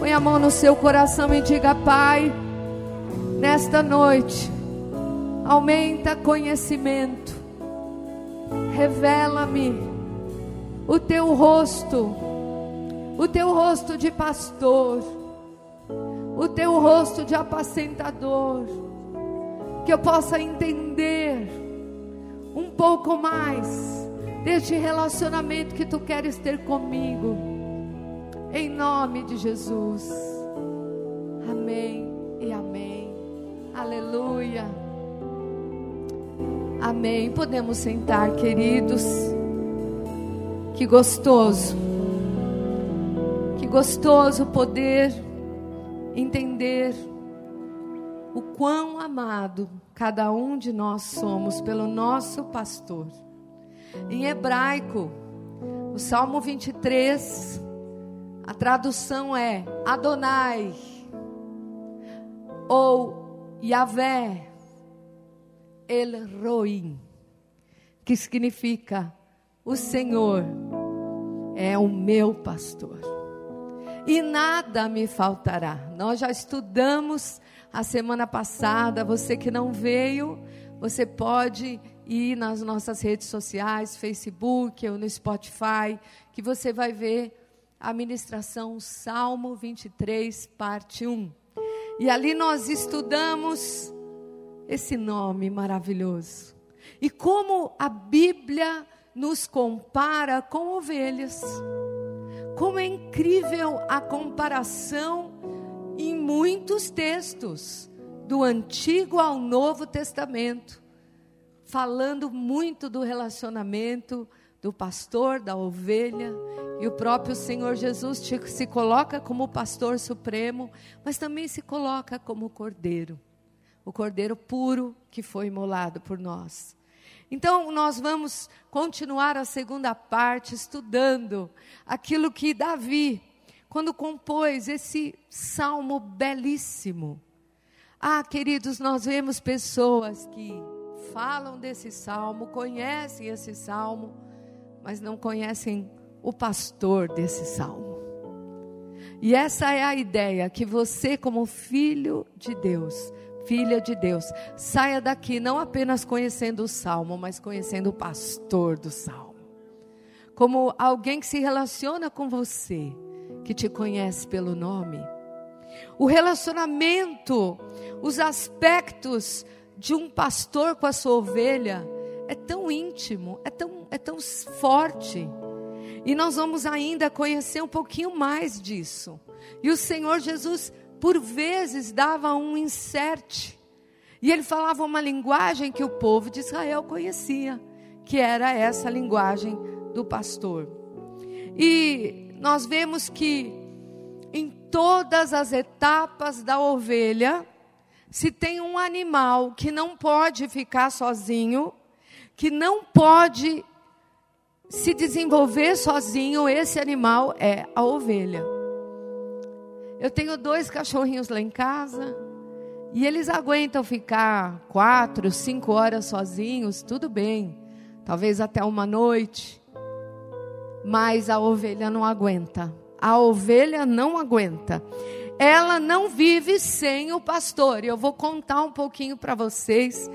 [0.00, 2.32] Põe a mão no seu coração e diga: Pai,
[3.38, 4.50] nesta noite,
[5.44, 7.34] aumenta conhecimento,
[8.74, 9.78] revela-me
[10.88, 12.16] o teu rosto,
[13.18, 15.04] o teu rosto de pastor,
[16.38, 18.64] o teu rosto de apacentador,
[19.84, 21.46] que eu possa entender
[22.56, 24.08] um pouco mais
[24.44, 27.49] deste relacionamento que tu queres ter comigo
[28.52, 30.10] em nome de Jesus.
[31.48, 33.14] Amém e amém.
[33.74, 34.64] Aleluia.
[36.80, 37.30] Amém.
[37.30, 39.04] Podemos sentar, queridos.
[40.74, 41.76] Que gostoso.
[43.58, 45.12] Que gostoso poder
[46.14, 46.94] entender
[48.34, 53.06] o quão amado cada um de nós somos pelo nosso pastor.
[54.08, 55.10] Em hebraico,
[55.94, 57.69] o Salmo 23
[58.50, 60.74] a tradução é Adonai
[62.68, 64.50] ou Yahvé
[65.86, 67.00] El Roim,
[68.04, 69.14] que significa
[69.64, 70.42] o Senhor
[71.54, 72.98] é o meu pastor.
[74.04, 75.88] E nada me faltará.
[75.96, 77.40] Nós já estudamos
[77.72, 80.42] a semana passada, você que não veio,
[80.80, 86.00] você pode ir nas nossas redes sociais, Facebook ou no Spotify,
[86.32, 87.39] que você vai ver
[87.80, 91.32] a ministração Salmo 23, parte 1.
[91.98, 93.92] E ali nós estudamos
[94.68, 96.54] esse nome maravilhoso.
[97.00, 101.42] E como a Bíblia nos compara com ovelhas.
[102.56, 105.32] Como é incrível a comparação
[105.98, 107.90] em muitos textos,
[108.26, 110.80] do Antigo ao Novo Testamento,
[111.64, 114.28] falando muito do relacionamento
[114.60, 116.34] do pastor, da ovelha,
[116.80, 120.70] e o próprio Senhor Jesus se coloca como pastor supremo,
[121.04, 123.18] mas também se coloca como cordeiro,
[123.84, 126.76] o cordeiro puro que foi imolado por nós.
[127.30, 131.48] Então, nós vamos continuar a segunda parte estudando
[131.86, 133.22] aquilo que Davi,
[133.68, 137.20] quando compôs esse salmo belíssimo.
[138.00, 140.54] Ah, queridos, nós vemos pessoas que
[141.12, 144.12] falam desse salmo, conhecem esse salmo,
[144.82, 145.90] mas não conhecem
[146.22, 147.98] o pastor desse salmo.
[149.22, 153.12] E essa é a ideia que você, como filho de Deus,
[153.46, 154.24] filha de Deus,
[154.56, 159.34] saia daqui não apenas conhecendo o salmo, mas conhecendo o pastor do salmo.
[160.34, 162.92] Como alguém que se relaciona com você,
[163.44, 164.98] que te conhece pelo nome.
[165.98, 167.58] O relacionamento,
[168.00, 169.44] os aspectos
[169.76, 171.86] de um pastor com a sua ovelha
[172.30, 175.28] é tão íntimo, é tão, é tão forte.
[176.06, 179.18] E nós vamos ainda conhecer um pouquinho mais disso.
[179.60, 183.58] E o Senhor Jesus, por vezes, dava um insert.
[184.22, 187.60] E ele falava uma linguagem que o povo de Israel conhecia,
[188.04, 189.58] que era essa linguagem
[189.92, 190.68] do pastor.
[191.58, 193.52] E nós vemos que
[194.32, 197.44] em todas as etapas da ovelha,
[198.08, 201.72] se tem um animal que não pode ficar sozinho,
[202.40, 203.62] que não pode
[204.66, 208.42] se desenvolver sozinho, esse animal é a ovelha.
[210.00, 212.16] Eu tenho dois cachorrinhos lá em casa
[212.94, 217.58] e eles aguentam ficar quatro, cinco horas sozinhos, tudo bem,
[218.06, 219.62] talvez até uma noite,
[220.82, 222.74] mas a ovelha não aguenta.
[222.98, 224.82] A ovelha não aguenta.
[225.38, 227.84] Ela não vive sem o pastor.
[227.84, 230.08] Eu vou contar um pouquinho para vocês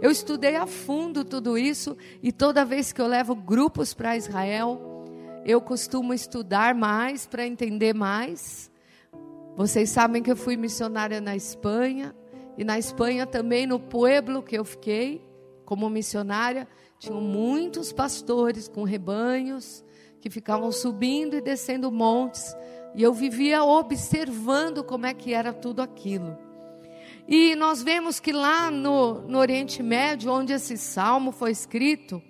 [0.00, 5.04] eu estudei a fundo tudo isso e toda vez que eu levo grupos para Israel,
[5.44, 8.70] eu costumo estudar mais para entender mais.
[9.56, 12.14] Vocês sabem que eu fui missionária na Espanha
[12.58, 15.26] e na Espanha também no pueblo que eu fiquei
[15.66, 16.66] como missionária,
[16.98, 19.84] tinham muitos pastores com rebanhos
[20.20, 22.56] que ficavam subindo e descendo montes,
[22.94, 26.45] e eu vivia observando como é que era tudo aquilo.
[27.28, 32.22] E nós vemos que lá no, no Oriente Médio, onde esse salmo foi escrito,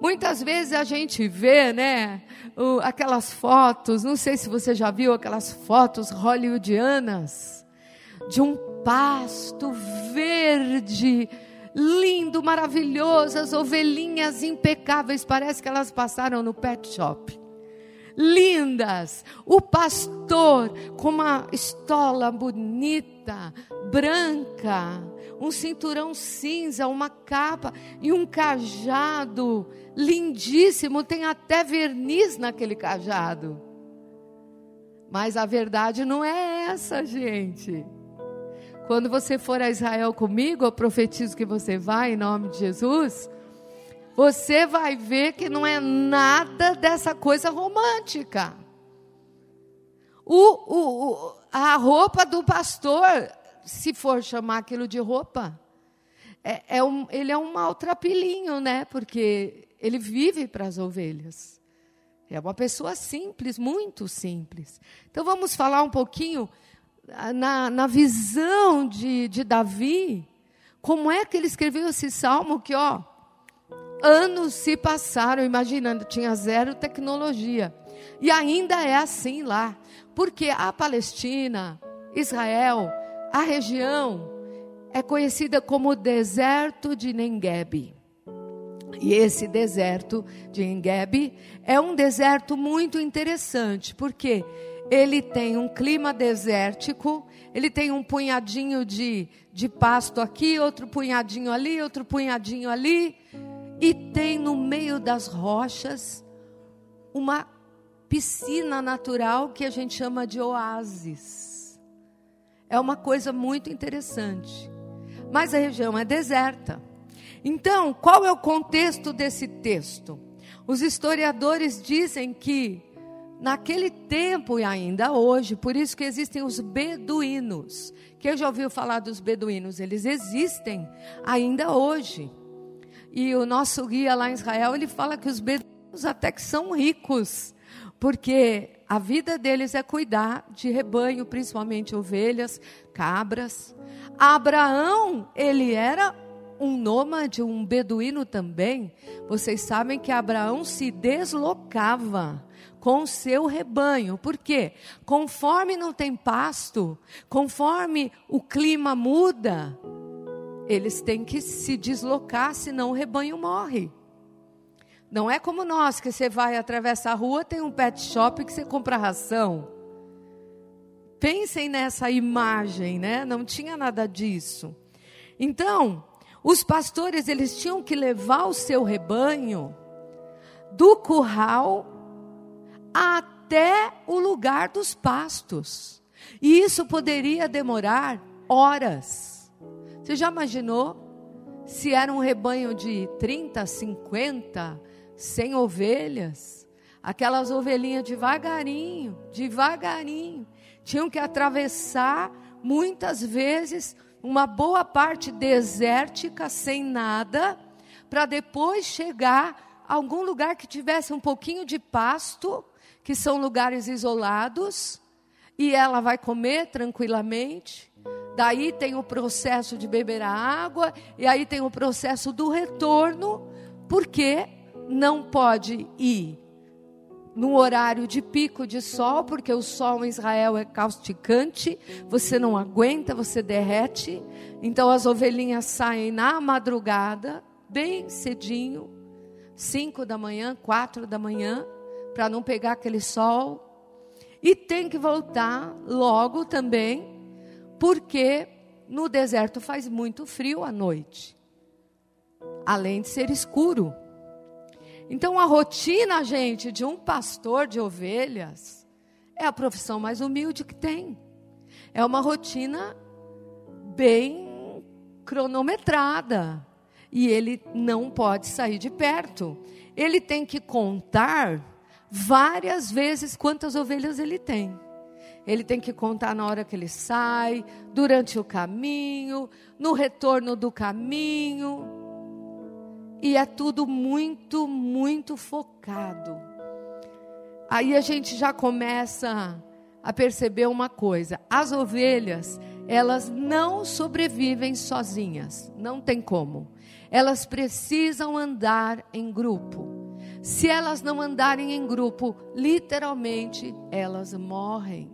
[0.00, 2.22] muitas vezes a gente vê, né,
[2.54, 7.64] o, aquelas fotos, não sei se você já viu aquelas fotos hollywoodianas,
[8.28, 9.72] de um pasto
[10.12, 11.28] verde,
[11.74, 17.44] lindo, maravilhoso, as ovelhinhas impecáveis, parece que elas passaram no pet shop
[18.16, 19.24] lindas.
[19.44, 23.52] O pastor com uma estola bonita,
[23.90, 25.02] branca,
[25.40, 29.66] um cinturão cinza, uma capa e um cajado
[29.96, 33.60] lindíssimo, tem até verniz naquele cajado.
[35.10, 37.86] Mas a verdade não é essa, gente.
[38.86, 43.30] Quando você for a Israel comigo, eu profetizo que você vai em nome de Jesus.
[44.16, 48.54] Você vai ver que não é nada dessa coisa romântica.
[50.24, 53.30] O, o, o, a roupa do pastor,
[53.64, 55.58] se for chamar aquilo de roupa,
[56.42, 58.84] é, é um, ele é um maltrapilinho, né?
[58.84, 61.60] Porque ele vive para as ovelhas.
[62.30, 64.80] É uma pessoa simples, muito simples.
[65.10, 66.48] Então vamos falar um pouquinho
[67.08, 70.28] ah, na, na visão de, de Davi,
[70.80, 73.02] como é que ele escreveu esse salmo que, ó,
[74.02, 77.74] anos se passaram, imaginando, tinha zero tecnologia.
[78.20, 79.76] E ainda é assim lá.
[80.14, 81.80] Porque a Palestina,
[82.14, 82.90] Israel,
[83.34, 84.30] a região
[84.92, 87.92] é conhecida como deserto de Nengueb.
[89.00, 94.44] E esse deserto de Engeb é um deserto muito interessante, porque
[94.88, 101.50] ele tem um clima desértico, ele tem um punhadinho de, de pasto aqui, outro punhadinho
[101.50, 103.16] ali, outro punhadinho ali,
[103.80, 106.24] e tem no meio das rochas
[107.12, 107.48] uma
[108.08, 111.53] piscina natural que a gente chama de oásis.
[112.68, 114.70] É uma coisa muito interessante.
[115.30, 116.80] Mas a região é deserta.
[117.44, 120.18] Então, qual é o contexto desse texto?
[120.66, 122.82] Os historiadores dizem que
[123.40, 127.92] naquele tempo e ainda hoje, por isso que existem os beduínos.
[128.18, 129.78] Quem já ouviu falar dos beduínos?
[129.78, 130.88] Eles existem
[131.24, 132.30] ainda hoje.
[133.12, 136.72] E o nosso guia lá em Israel, ele fala que os beduínos até que são
[136.74, 137.54] ricos,
[138.00, 142.60] porque a vida deles é cuidar de rebanho, principalmente ovelhas,
[142.92, 143.74] cabras.
[144.18, 146.14] Abraão, ele era
[146.58, 148.92] um nômade, um beduíno também,
[149.28, 152.44] vocês sabem que Abraão se deslocava
[152.78, 154.18] com seu rebanho.
[154.18, 154.72] Por quê?
[155.04, 156.98] Conforme não tem pasto,
[157.28, 159.78] conforme o clima muda,
[160.68, 163.90] eles têm que se deslocar, senão o rebanho morre.
[165.14, 168.52] Não é como nós, que você vai atravessar a rua, tem um pet shop que
[168.52, 169.68] você compra ração.
[171.20, 173.24] Pensem nessa imagem, né?
[173.24, 174.74] Não tinha nada disso.
[175.38, 176.02] Então,
[176.42, 179.72] os pastores eles tinham que levar o seu rebanho
[180.72, 181.86] do curral
[182.92, 186.02] até o lugar dos pastos.
[186.42, 189.48] E isso poderia demorar horas.
[190.02, 194.80] Você já imaginou se era um rebanho de 30, 50,
[195.16, 196.66] 100 ovelhas?
[197.02, 200.46] Aquelas ovelhinhas devagarinho, devagarinho,
[200.82, 202.30] tinham que atravessar
[202.62, 207.58] muitas vezes uma boa parte desértica, sem nada,
[208.08, 212.64] para depois chegar a algum lugar que tivesse um pouquinho de pasto,
[213.02, 214.98] que são lugares isolados,
[215.58, 217.92] e ela vai comer tranquilamente.
[218.34, 223.46] Daí tem o processo de beber a água, e aí tem o processo do retorno,
[223.88, 224.48] porque
[224.88, 226.38] não pode ir
[227.34, 231.78] no horário de pico de sol, porque o sol em Israel é causticante,
[232.08, 234.22] você não aguenta, você derrete.
[234.62, 238.88] Então as ovelhinhas saem na madrugada, bem cedinho,
[239.56, 241.66] cinco da manhã, quatro da manhã,
[242.14, 243.60] para não pegar aquele sol.
[244.40, 247.18] E tem que voltar logo também,
[247.80, 248.46] porque
[248.88, 251.36] no deserto faz muito frio à noite,
[252.64, 253.92] além de ser escuro.
[255.08, 258.86] Então, a rotina, gente, de um pastor de ovelhas
[259.36, 261.18] é a profissão mais humilde que tem.
[261.92, 262.96] É uma rotina
[263.94, 264.84] bem
[265.24, 266.64] cronometrada.
[267.10, 269.56] E ele não pode sair de perto.
[269.96, 271.62] Ele tem que contar
[272.10, 274.78] várias vezes quantas ovelhas ele tem.
[275.46, 280.72] Ele tem que contar na hora que ele sai, durante o caminho, no retorno do
[280.72, 282.03] caminho.
[283.24, 286.38] E é tudo muito, muito focado.
[287.70, 289.58] Aí a gente já começa
[290.02, 296.70] a perceber uma coisa: as ovelhas, elas não sobrevivem sozinhas, não tem como.
[297.10, 299.88] Elas precisam andar em grupo.
[300.42, 305.13] Se elas não andarem em grupo, literalmente elas morrem.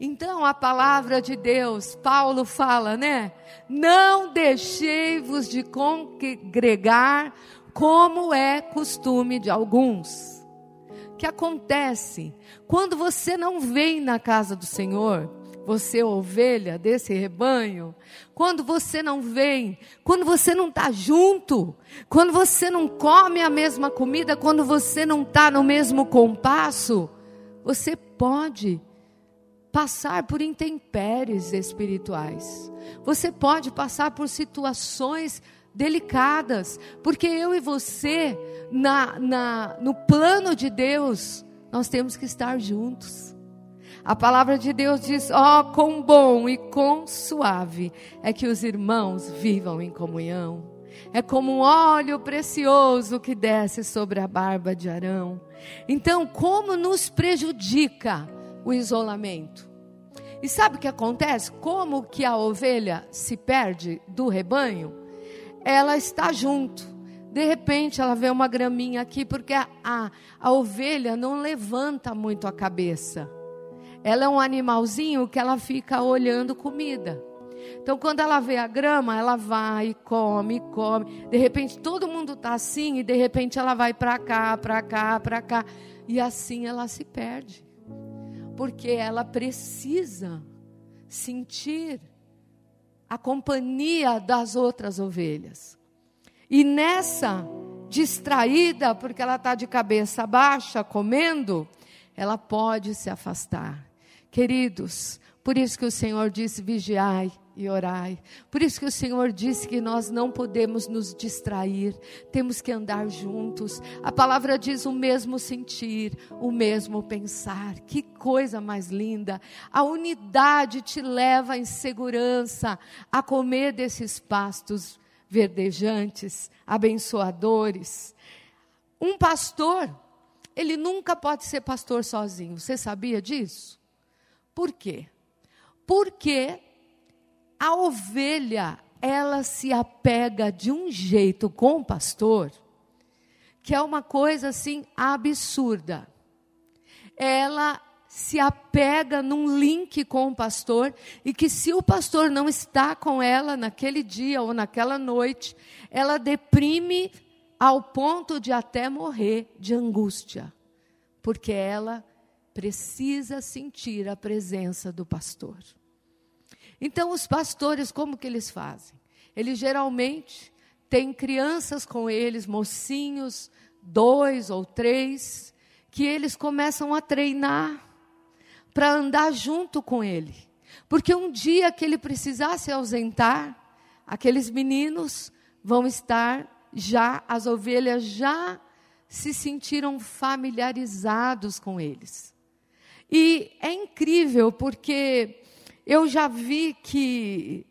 [0.00, 3.32] Então a palavra de Deus, Paulo fala, né?
[3.68, 7.32] Não deixei-vos de congregar,
[7.72, 10.44] como é costume de alguns.
[11.16, 12.34] Que acontece
[12.66, 15.30] quando você não vem na casa do Senhor,
[15.68, 17.94] você ovelha desse rebanho,
[18.34, 21.76] quando você não vem, quando você não está junto,
[22.08, 27.10] quando você não come a mesma comida, quando você não está no mesmo compasso,
[27.62, 28.80] você pode
[29.72, 32.72] passar por intempéries espirituais.
[33.04, 35.42] Você pode passar por situações
[35.74, 38.36] delicadas, porque eu e você,
[38.70, 43.36] na, na, no plano de Deus, nós temos que estar juntos.
[44.04, 48.64] A palavra de Deus diz: ó, oh, quão bom e quão suave é que os
[48.64, 50.78] irmãos vivam em comunhão.
[51.12, 55.40] É como um óleo precioso que desce sobre a barba de Arão.
[55.88, 58.28] Então, como nos prejudica
[58.68, 59.66] o isolamento?
[60.42, 61.50] E sabe o que acontece?
[61.50, 64.92] Como que a ovelha se perde do rebanho?
[65.64, 66.86] Ela está junto.
[67.32, 72.46] De repente ela vê uma graminha aqui, porque a, a, a ovelha não levanta muito
[72.46, 73.30] a cabeça.
[74.04, 77.24] Ela é um animalzinho que ela fica olhando comida.
[77.82, 81.26] Então, quando ela vê a grama, ela vai, come, come.
[81.28, 85.18] De repente, todo mundo está assim, e de repente ela vai para cá, para cá,
[85.18, 85.64] para cá.
[86.06, 87.67] E assim ela se perde.
[88.58, 90.42] Porque ela precisa
[91.08, 92.00] sentir
[93.08, 95.78] a companhia das outras ovelhas.
[96.50, 97.46] E nessa
[97.88, 101.68] distraída, porque ela está de cabeça baixa, comendo,
[102.16, 103.88] ela pode se afastar.
[104.28, 108.22] Queridos, por isso que o Senhor disse: vigiai e orai.
[108.52, 111.92] Por isso que o Senhor disse que nós não podemos nos distrair,
[112.30, 113.82] temos que andar juntos.
[114.00, 117.80] A palavra diz o mesmo sentir, o mesmo pensar.
[117.80, 119.40] Que coisa mais linda!
[119.72, 122.78] A unidade te leva em segurança
[123.10, 128.14] a comer desses pastos verdejantes, abençoadores.
[129.00, 129.92] Um pastor,
[130.54, 132.56] ele nunca pode ser pastor sozinho.
[132.56, 133.80] Você sabia disso?
[134.54, 135.08] Por quê?
[135.84, 136.60] Porque
[137.58, 142.52] a ovelha, ela se apega de um jeito com o pastor,
[143.62, 146.08] que é uma coisa assim absurda.
[147.16, 152.96] Ela se apega num link com o pastor e que se o pastor não está
[152.96, 155.54] com ela naquele dia ou naquela noite,
[155.90, 157.12] ela deprime
[157.60, 160.52] ao ponto de até morrer de angústia,
[161.20, 162.04] porque ela
[162.54, 165.58] precisa sentir a presença do pastor.
[166.80, 168.98] Então, os pastores, como que eles fazem?
[169.34, 170.52] Eles geralmente
[170.88, 173.50] têm crianças com eles, mocinhos,
[173.82, 175.54] dois ou três,
[175.90, 177.86] que eles começam a treinar
[178.72, 180.34] para andar junto com ele.
[180.88, 183.56] Porque um dia que ele precisar se ausentar,
[184.06, 185.32] aqueles meninos
[185.62, 188.60] vão estar já, as ovelhas já
[189.08, 192.34] se sentiram familiarizados com eles.
[193.10, 195.42] E é incrível porque
[195.88, 197.66] eu já vi que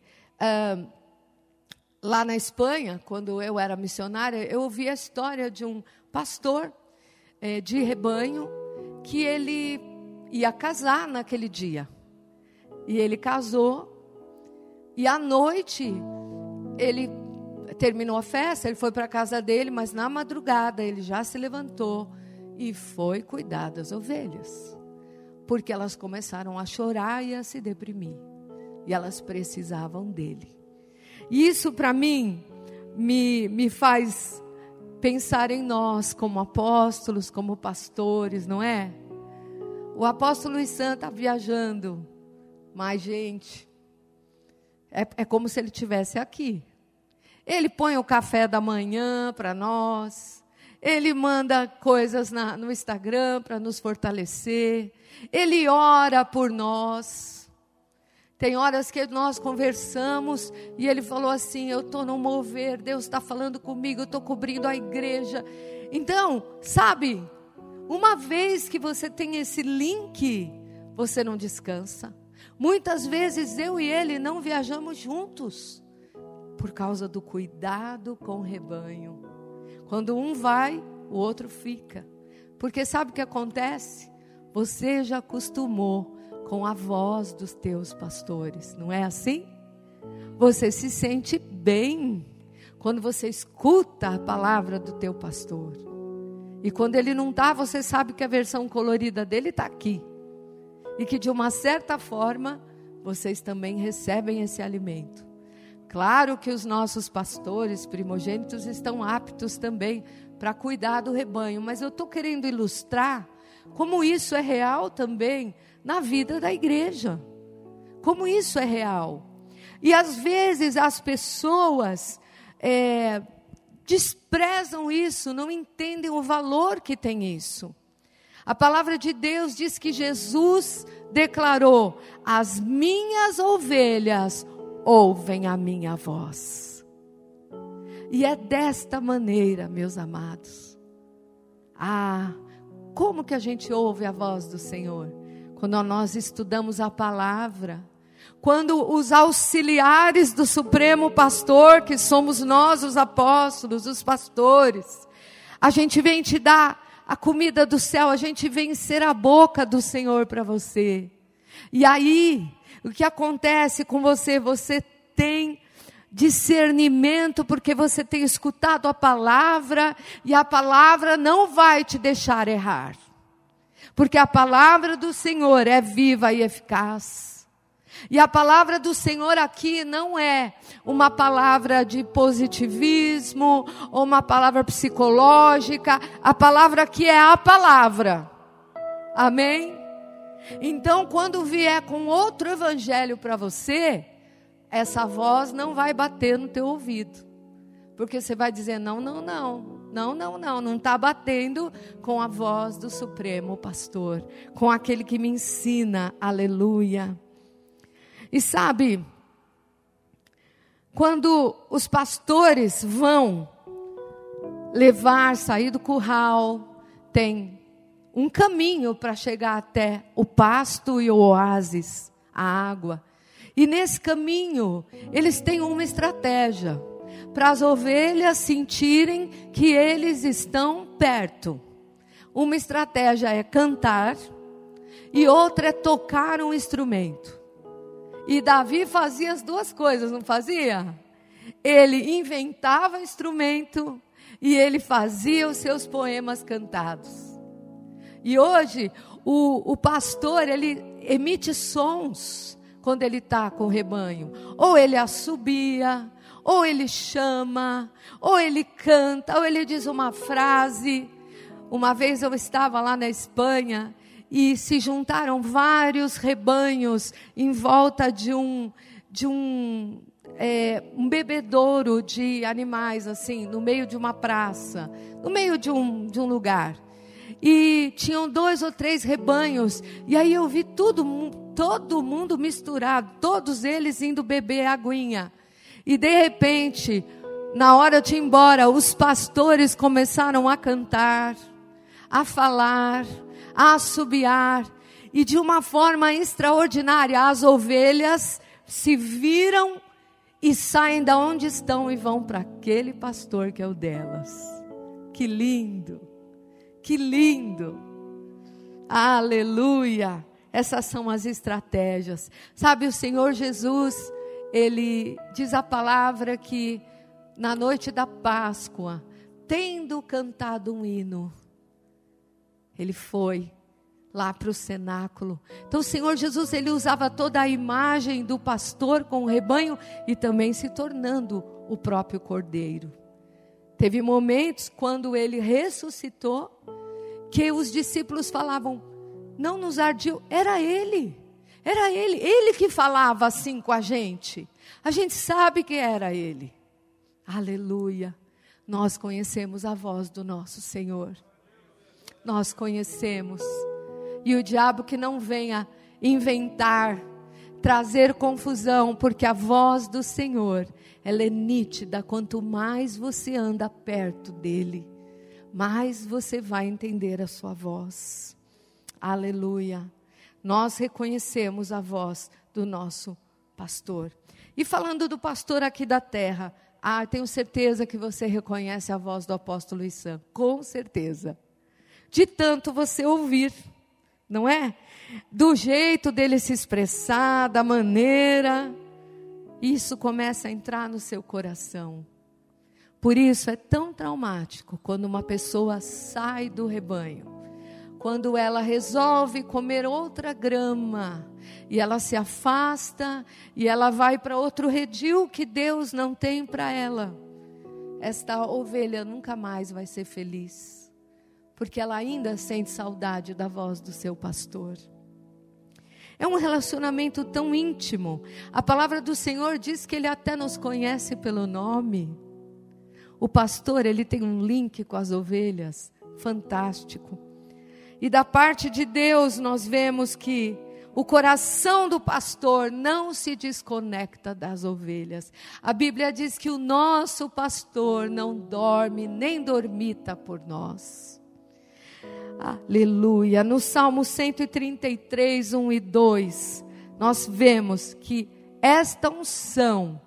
[2.02, 6.72] lá na Espanha, quando eu era missionária, eu ouvi a história de um pastor
[7.40, 8.48] eh, de rebanho
[9.04, 9.80] que ele
[10.32, 11.88] ia casar naquele dia.
[12.88, 13.86] E ele casou,
[14.96, 15.94] e à noite
[16.76, 17.08] ele
[17.78, 21.38] terminou a festa, ele foi para a casa dele, mas na madrugada ele já se
[21.38, 22.10] levantou
[22.56, 24.77] e foi cuidar das ovelhas
[25.48, 28.14] porque elas começaram a chorar e a se deprimir.
[28.86, 30.54] E elas precisavam dele.
[31.30, 32.44] E isso, para mim,
[32.94, 34.42] me, me faz
[35.00, 38.92] pensar em nós como apóstolos, como pastores, não é?
[39.96, 42.06] O apóstolo Luiz Santo está viajando,
[42.74, 43.66] mas, gente,
[44.90, 46.62] é, é como se ele estivesse aqui.
[47.46, 50.44] Ele põe o café da manhã para nós,
[50.80, 54.92] ele manda coisas na, no Instagram para nos fortalecer.
[55.32, 57.50] Ele ora por nós.
[58.38, 63.20] Tem horas que nós conversamos e ele falou assim: Eu estou no mover, Deus está
[63.20, 65.44] falando comigo, eu estou cobrindo a igreja.
[65.90, 67.20] Então, sabe,
[67.88, 70.52] uma vez que você tem esse link,
[70.94, 72.14] você não descansa.
[72.56, 75.82] Muitas vezes eu e ele não viajamos juntos
[76.56, 79.27] por causa do cuidado com o rebanho.
[79.88, 82.06] Quando um vai, o outro fica.
[82.58, 84.10] Porque sabe o que acontece?
[84.52, 86.16] Você já acostumou
[86.48, 89.46] com a voz dos teus pastores, não é assim?
[90.36, 92.26] Você se sente bem
[92.78, 95.72] quando você escuta a palavra do teu pastor.
[96.62, 100.02] E quando ele não está, você sabe que a versão colorida dele está aqui.
[100.98, 102.60] E que de uma certa forma,
[103.02, 105.27] vocês também recebem esse alimento.
[105.88, 110.04] Claro que os nossos pastores primogênitos estão aptos também
[110.38, 113.28] para cuidar do rebanho, mas eu estou querendo ilustrar
[113.74, 117.20] como isso é real também na vida da igreja.
[118.02, 119.26] Como isso é real.
[119.82, 122.20] E às vezes as pessoas
[122.60, 123.22] é,
[123.86, 127.74] desprezam isso, não entendem o valor que tem isso.
[128.44, 134.46] A palavra de Deus diz que Jesus declarou: As minhas ovelhas
[134.88, 136.82] ouvem a minha voz.
[138.10, 140.78] E é desta maneira, meus amados.
[141.78, 142.32] Ah,
[142.94, 145.12] como que a gente ouve a voz do Senhor?
[145.56, 147.84] Quando nós estudamos a palavra,
[148.40, 155.06] quando os auxiliares do Supremo Pastor, que somos nós, os apóstolos, os pastores,
[155.60, 159.66] a gente vem te dar a comida do céu, a gente vem ser a boca
[159.66, 161.10] do Senhor para você.
[161.70, 162.50] E aí,
[162.88, 164.40] o que acontece com você?
[164.40, 164.80] Você
[165.14, 165.60] tem
[166.10, 172.96] discernimento porque você tem escutado a palavra e a palavra não vai te deixar errar.
[173.94, 177.46] Porque a palavra do Senhor é viva e eficaz.
[178.10, 184.64] E a palavra do Senhor aqui não é uma palavra de positivismo ou uma palavra
[184.64, 186.00] psicológica.
[186.22, 188.30] A palavra aqui é a palavra.
[189.14, 189.77] Amém?
[190.60, 194.04] Então, quando vier com outro evangelho para você,
[194.70, 197.26] essa voz não vai bater no teu ouvido.
[197.96, 199.78] Porque você vai dizer: não, não, não.
[199.90, 204.22] Não, não, não, não está batendo com a voz do Supremo Pastor,
[204.54, 207.18] com aquele que me ensina, aleluia.
[208.30, 209.02] E sabe,
[210.94, 213.48] quando os pastores vão
[214.74, 217.57] levar, sair do curral, tem
[218.14, 223.02] um caminho para chegar até o pasto e o oásis, a água.
[223.56, 226.80] E nesse caminho, eles têm uma estratégia
[227.34, 231.60] para as ovelhas sentirem que eles estão perto.
[232.34, 234.16] Uma estratégia é cantar
[235.12, 237.38] e outra é tocar um instrumento.
[238.26, 240.94] E Davi fazia as duas coisas, não fazia?
[241.64, 244.00] Ele inventava instrumento
[244.40, 247.27] e ele fazia os seus poemas cantados.
[248.28, 248.92] E hoje,
[249.24, 254.30] o, o pastor, ele emite sons quando ele está com o rebanho.
[254.58, 256.06] Ou ele assobia,
[256.44, 261.08] ou ele chama, ou ele canta, ou ele diz uma frase.
[261.70, 263.94] Uma vez eu estava lá na Espanha
[264.30, 268.70] e se juntaram vários rebanhos em volta de um
[269.10, 270.02] de um
[270.36, 274.90] é, um bebedouro de animais assim no meio de uma praça
[275.22, 276.76] no meio de um de um lugar
[277.40, 281.04] e tinham dois ou três rebanhos e aí eu vi tudo
[281.54, 285.32] todo mundo misturado todos eles indo beber aguinha
[285.86, 287.04] e de repente
[287.54, 291.36] na hora de ir embora os pastores começaram a cantar
[292.10, 293.04] a falar
[293.58, 294.64] a assobiar,
[295.12, 299.82] e de uma forma extraordinária, as ovelhas se viram
[300.40, 304.32] e saem da onde estão e vão para aquele pastor que é o delas.
[305.12, 306.07] Que lindo!
[306.88, 307.78] Que lindo!
[308.88, 310.24] Aleluia!
[310.50, 312.30] Essas são as estratégias.
[312.54, 313.94] Sabe, o Senhor Jesus,
[314.54, 316.80] ele diz a palavra que
[317.36, 319.04] na noite da Páscoa,
[319.46, 321.30] tendo cantado um hino,
[322.78, 323.52] ele foi
[324.10, 325.38] lá para o cenáculo.
[325.66, 330.16] Então o Senhor Jesus ele usava toda a imagem do pastor com o rebanho e
[330.16, 332.90] também se tornando o próprio cordeiro.
[333.76, 336.50] Teve momentos quando ele ressuscitou
[337.30, 338.82] que os discípulos falavam:
[339.38, 341.18] "Não nos ardiu, era ele.
[341.64, 344.48] Era ele, ele que falava assim com a gente.
[344.82, 346.52] A gente sabe que era ele."
[347.26, 348.14] Aleluia.
[348.66, 351.16] Nós conhecemos a voz do nosso Senhor
[352.28, 353.40] nós conhecemos.
[354.22, 355.66] E o diabo que não venha
[356.02, 357.02] inventar,
[357.62, 360.68] trazer confusão, porque a voz do Senhor,
[361.02, 362.02] ela é nítida.
[362.02, 364.86] Quanto mais você anda perto dele,
[365.52, 368.36] mais você vai entender a sua voz.
[369.00, 369.90] Aleluia.
[370.42, 373.16] Nós reconhecemos a voz do nosso
[373.56, 374.12] pastor.
[374.56, 379.26] E falando do pastor aqui da terra, ah, tenho certeza que você reconhece a voz
[379.26, 381.36] do apóstolo Isam, com certeza
[382.10, 383.52] de tanto você ouvir,
[384.28, 384.74] não é?
[385.30, 388.72] Do jeito dele se expressar, da maneira,
[389.60, 392.06] isso começa a entrar no seu coração.
[393.00, 397.26] Por isso é tão traumático quando uma pessoa sai do rebanho,
[397.98, 401.28] quando ela resolve comer outra grama,
[401.70, 406.70] e ela se afasta e ela vai para outro redil que Deus não tem para
[406.70, 407.16] ela.
[408.00, 410.88] Esta ovelha nunca mais vai ser feliz
[411.58, 414.78] porque ela ainda sente saudade da voz do seu pastor.
[416.16, 418.22] É um relacionamento tão íntimo.
[418.52, 422.16] A palavra do Senhor diz que ele até nos conhece pelo nome.
[423.20, 427.18] O pastor, ele tem um link com as ovelhas fantástico.
[428.00, 430.56] E da parte de Deus nós vemos que
[430.94, 435.32] o coração do pastor não se desconecta das ovelhas.
[435.62, 441.20] A Bíblia diz que o nosso pastor não dorme nem dormita por nós.
[442.38, 443.42] Aleluia.
[443.42, 446.64] No Salmo 133, 1 e 2,
[446.98, 448.28] nós vemos que
[448.62, 450.00] esta unção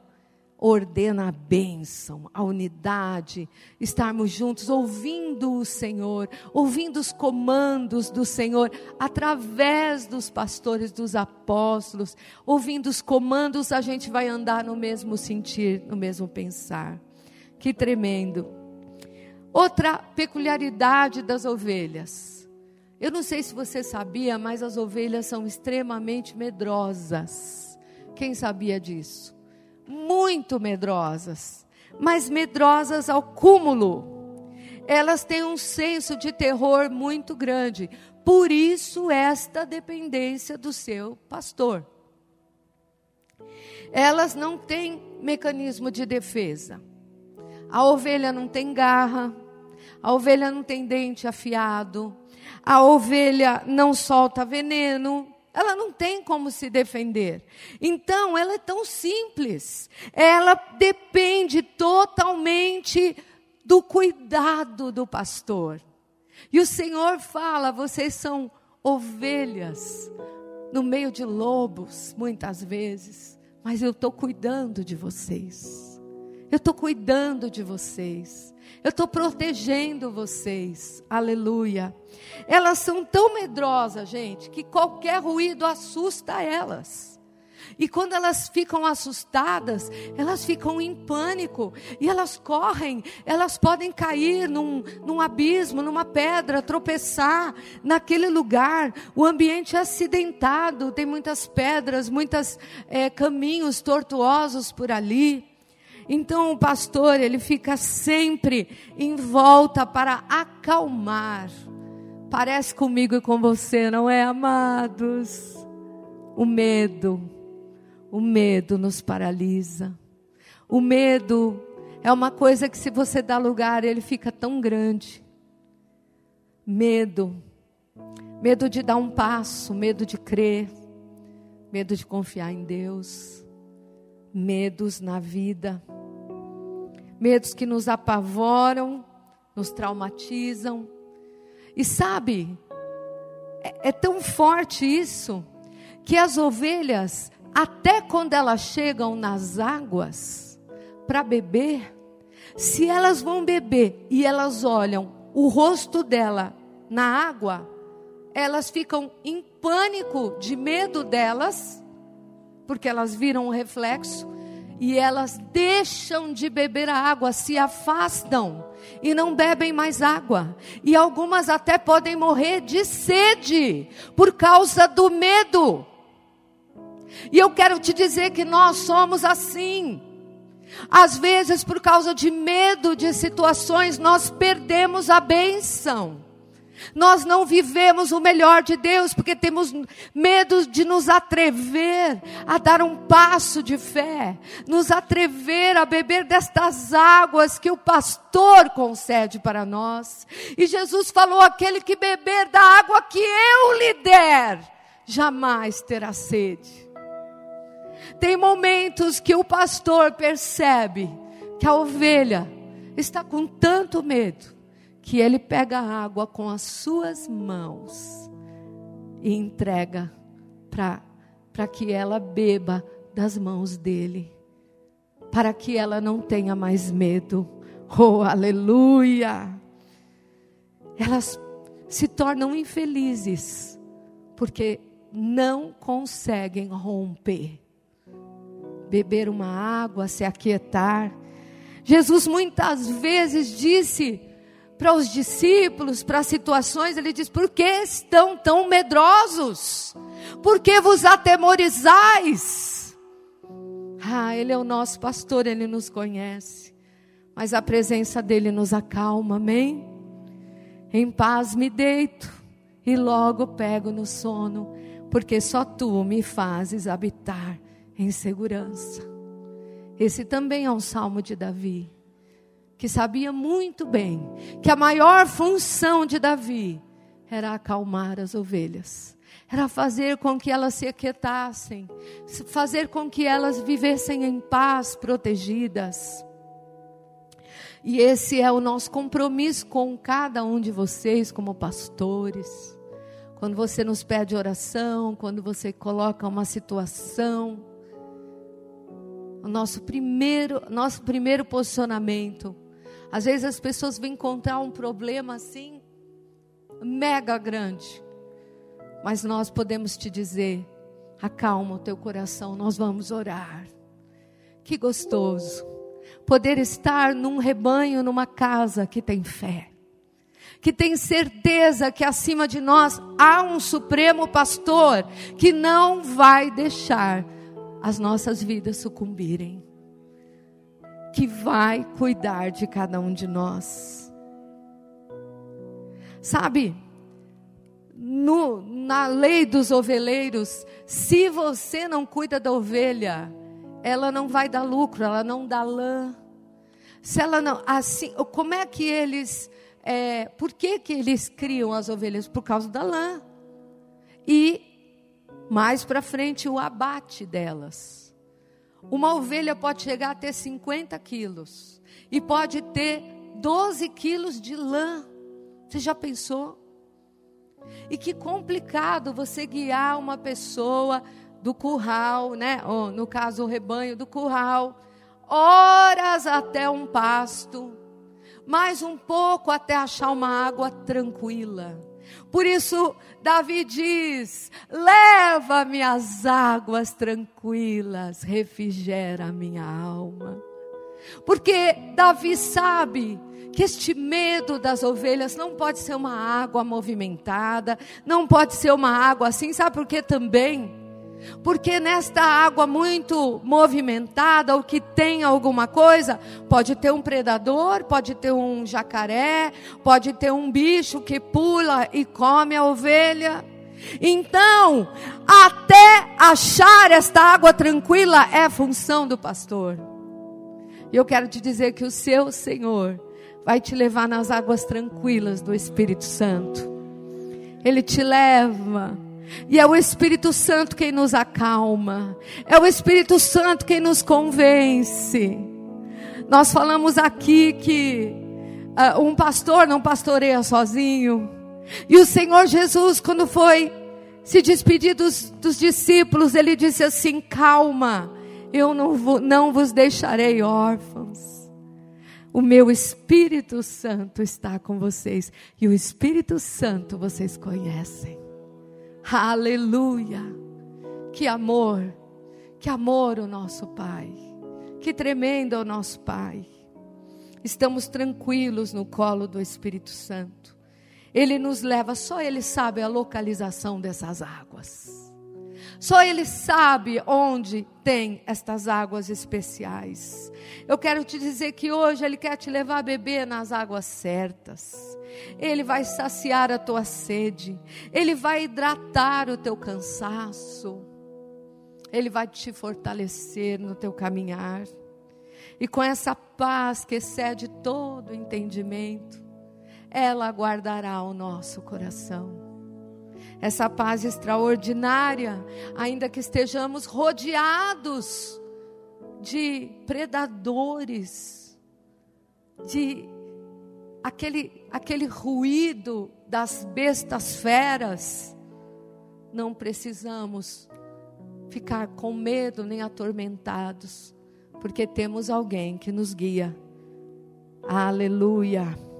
[0.63, 8.71] ordena a bênção, a unidade, estarmos juntos, ouvindo o Senhor, ouvindo os comandos do Senhor,
[9.00, 15.82] através dos pastores, dos apóstolos, ouvindo os comandos, a gente vai andar no mesmo sentir,
[15.88, 17.02] no mesmo pensar.
[17.58, 18.47] Que tremendo.
[19.52, 22.47] Outra peculiaridade das ovelhas.
[23.00, 27.80] Eu não sei se você sabia, mas as ovelhas são extremamente medrosas.
[28.15, 29.41] Quem sabia disso?
[29.88, 31.65] Muito medrosas,
[32.00, 34.52] mas medrosas ao cúmulo.
[34.88, 37.89] Elas têm um senso de terror muito grande.
[38.26, 41.86] Por isso, esta dependência do seu pastor.
[43.91, 46.82] Elas não têm mecanismo de defesa.
[47.70, 49.34] A ovelha não tem garra,
[50.04, 52.15] a ovelha não tem dente afiado,
[52.63, 57.44] a ovelha não solta veneno, ela não tem como se defender.
[57.80, 59.90] Então, ela é tão simples.
[60.14, 63.16] Ela depende totalmente
[63.66, 65.82] do cuidado do pastor.
[66.52, 68.50] E o Senhor fala: vocês são
[68.84, 70.12] ovelhas
[70.72, 76.00] no meio de lobos, muitas vezes, mas eu estou cuidando de vocês.
[76.50, 78.51] Eu estou cuidando de vocês.
[78.84, 81.04] Eu estou protegendo vocês.
[81.08, 81.96] Aleluia.
[82.48, 87.20] Elas são tão medrosas, gente, que qualquer ruído assusta elas.
[87.78, 94.50] E quando elas ficam assustadas, elas ficam em pânico e elas correm, elas podem cair
[94.50, 98.94] num, num abismo, numa pedra, tropeçar naquele lugar.
[99.15, 105.51] O ambiente é acidentado, tem muitas pedras, muitos é, caminhos tortuosos por ali.
[106.08, 111.50] Então o pastor, ele fica sempre em volta para acalmar.
[112.30, 115.56] Parece comigo e com você, não é, amados?
[116.36, 117.22] O medo,
[118.10, 119.98] o medo nos paralisa.
[120.68, 121.62] O medo
[122.02, 125.24] é uma coisa que se você dá lugar, ele fica tão grande.
[126.66, 127.36] Medo,
[128.42, 130.70] medo de dar um passo, medo de crer,
[131.72, 133.46] medo de confiar em Deus
[134.34, 135.82] medos na vida,
[137.20, 139.06] medos que nos apavoram,
[139.56, 140.88] nos traumatizam.
[141.76, 142.58] E sabe,
[143.63, 145.46] é, é tão forte isso,
[146.04, 150.60] que as ovelhas, até quando elas chegam nas águas
[151.08, 151.96] para beber,
[152.56, 156.54] se elas vão beber e elas olham o rosto dela
[156.89, 157.70] na água,
[158.34, 161.81] elas ficam em pânico de medo delas
[162.67, 164.32] porque elas viram o reflexo
[164.80, 168.65] e elas deixam de beber a água, se afastam
[169.04, 170.58] e não bebem mais água.
[170.84, 175.86] E algumas até podem morrer de sede por causa do medo.
[177.32, 180.02] E eu quero te dizer que nós somos assim.
[180.89, 186.31] Às vezes, por causa de medo de situações, nós perdemos a bênção.
[186.96, 189.74] Nós não vivemos o melhor de Deus porque temos
[190.13, 196.94] medo de nos atrever a dar um passo de fé, nos atrever a beber destas
[196.94, 200.28] águas que o pastor concede para nós.
[200.58, 204.60] E Jesus falou: aquele que beber da água que eu lhe der,
[205.06, 206.89] jamais terá sede.
[208.20, 211.10] Tem momentos que o pastor percebe
[211.60, 212.48] que a ovelha
[212.98, 214.61] está com tanto medo
[215.02, 218.30] que ele pega a água com as suas mãos
[219.22, 220.12] e entrega
[220.70, 222.84] para que ela beba
[223.14, 224.32] das mãos dele,
[225.32, 227.48] para que ela não tenha mais medo.
[227.98, 229.50] Oh, aleluia!
[230.98, 231.40] Elas
[231.88, 233.78] se tornam infelizes
[234.36, 234.80] porque
[235.12, 237.60] não conseguem romper,
[238.90, 241.14] beber uma água, se aquietar.
[241.84, 244.22] Jesus muitas vezes disse:
[244.82, 249.94] para os discípulos, para as situações, ele diz: Por que estão tão medrosos?
[250.41, 252.98] Por que vos atemorizais?
[254.04, 256.74] Ah, Ele é o nosso pastor, Ele nos conhece,
[257.36, 259.88] mas a presença dEle nos acalma, amém?
[260.91, 262.34] Em paz me deito
[262.84, 264.74] e logo pego no sono,
[265.12, 267.60] porque só tu me fazes habitar
[267.96, 269.04] em segurança.
[270.00, 272.01] Esse também é um salmo de Davi
[272.82, 274.28] que sabia muito bem
[274.60, 276.82] que a maior função de Davi
[277.30, 279.15] era acalmar as ovelhas,
[279.48, 281.88] era fazer com que elas se aquietassem,
[282.48, 286.26] fazer com que elas vivessem em paz, protegidas.
[287.84, 292.76] E esse é o nosso compromisso com cada um de vocês, como pastores.
[293.36, 297.63] Quando você nos pede oração, quando você coloca uma situação,
[299.44, 302.56] o nosso primeiro, nosso primeiro posicionamento.
[303.12, 305.82] Às vezes as pessoas vêm encontrar um problema assim,
[306.82, 308.02] mega grande.
[309.04, 310.65] Mas nós podemos te dizer:
[311.21, 313.67] acalma o teu coração, nós vamos orar.
[314.63, 315.65] Que gostoso
[316.26, 319.69] poder estar num rebanho, numa casa que tem fé,
[320.62, 325.04] que tem certeza que acima de nós há um supremo pastor
[325.38, 327.26] que não vai deixar
[327.82, 329.63] as nossas vidas sucumbirem,
[331.13, 334.12] que vai cuidar de cada um de nós.
[336.21, 336.76] Sabe,
[337.95, 343.32] no, na lei dos oveleiros, se você não cuida da ovelha,
[343.84, 346.15] ela não vai dar lucro, ela não dá lã.
[347.02, 349.50] Se ela não, assim, como é que eles,
[349.84, 352.28] é, por que que eles criam as ovelhas?
[352.28, 353.21] Por causa da lã.
[354.28, 354.62] E
[355.50, 358.01] mais para frente o abate delas.
[358.89, 363.04] Uma ovelha pode chegar a ter 50 quilos e pode ter
[363.36, 365.06] 12 quilos de lã.
[365.70, 366.58] Você já pensou?
[367.89, 371.04] E que complicado você guiar uma pessoa
[371.41, 372.62] do curral, né?
[372.65, 374.80] Ou, no caso, o rebanho do curral,
[375.28, 377.78] horas até um pasto,
[378.46, 381.91] mais um pouco até achar uma água tranquila.
[382.32, 390.41] Por isso, Davi diz: leva-me às águas tranquilas, refrigera a minha alma.
[391.26, 393.20] Porque Davi sabe
[393.52, 398.89] que este medo das ovelhas não pode ser uma água movimentada, não pode ser uma
[398.89, 400.81] água assim, sabe por quê também?
[401.44, 408.16] Porque nesta água muito movimentada, o que tem alguma coisa, pode ter um predador, pode
[408.16, 409.52] ter um jacaré,
[409.84, 413.44] pode ter um bicho que pula e come a ovelha.
[414.00, 414.88] Então,
[415.28, 419.78] até achar esta água tranquila é função do pastor.
[420.92, 423.00] E eu quero te dizer que o seu Senhor
[423.46, 426.70] vai te levar nas águas tranquilas do Espírito Santo.
[427.64, 428.98] Ele te leva
[429.50, 432.17] e é o Espírito Santo quem nos acalma.
[432.46, 435.38] É o Espírito Santo quem nos convence.
[436.30, 438.15] Nós falamos aqui que
[438.72, 441.30] uh, um pastor não pastoreia sozinho.
[441.88, 443.72] E o Senhor Jesus, quando foi
[444.24, 448.12] se despedir dos, dos discípulos, ele disse assim: Calma,
[448.54, 451.20] eu não, vou, não vos deixarei órfãos.
[452.34, 455.32] O meu Espírito Santo está com vocês.
[455.60, 458.21] E o Espírito Santo vocês conhecem.
[459.04, 460.22] Aleluia!
[461.12, 461.94] Que amor,
[462.60, 464.14] que amor o nosso Pai,
[464.80, 466.48] que tremendo o nosso Pai.
[467.44, 470.56] Estamos tranquilos no colo do Espírito Santo.
[471.14, 475.11] Ele nos leva, só Ele sabe a localização dessas águas.
[475.82, 480.32] Só Ele sabe onde tem estas águas especiais.
[480.67, 484.96] Eu quero te dizer que hoje Ele quer te levar a beber nas águas certas.
[485.39, 487.60] Ele vai saciar a tua sede,
[487.91, 490.86] Ele vai hidratar o teu cansaço,
[491.91, 494.63] Ele vai te fortalecer no teu caminhar,
[495.60, 499.20] e com essa paz que excede todo entendimento,
[499.89, 502.41] ela guardará o nosso coração.
[503.42, 505.44] Essa paz extraordinária,
[505.76, 508.40] ainda que estejamos rodeados
[509.20, 511.60] de predadores,
[512.72, 513.10] de
[514.04, 518.38] aquele, aquele ruído das bestas feras,
[519.34, 520.70] não precisamos
[521.50, 524.16] ficar com medo nem atormentados,
[524.60, 526.56] porque temos alguém que nos guia.
[527.64, 528.91] Aleluia.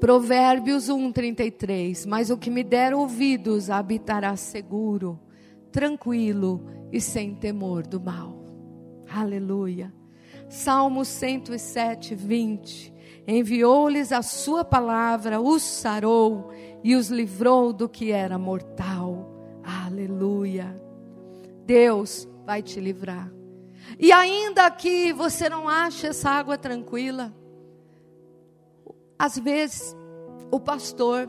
[0.00, 5.18] Provérbios 1:33, mas o que me der ouvidos habitará seguro,
[5.72, 8.44] tranquilo e sem temor do mal.
[9.08, 9.92] Aleluia.
[10.48, 16.50] Salmo 107, 20 enviou-lhes a sua palavra, os sarou
[16.84, 19.60] e os livrou do que era mortal.
[19.64, 20.80] Aleluia.
[21.64, 23.32] Deus vai te livrar.
[23.98, 27.34] E ainda que você não ache essa água tranquila,
[29.18, 29.96] às vezes
[30.50, 31.28] o pastor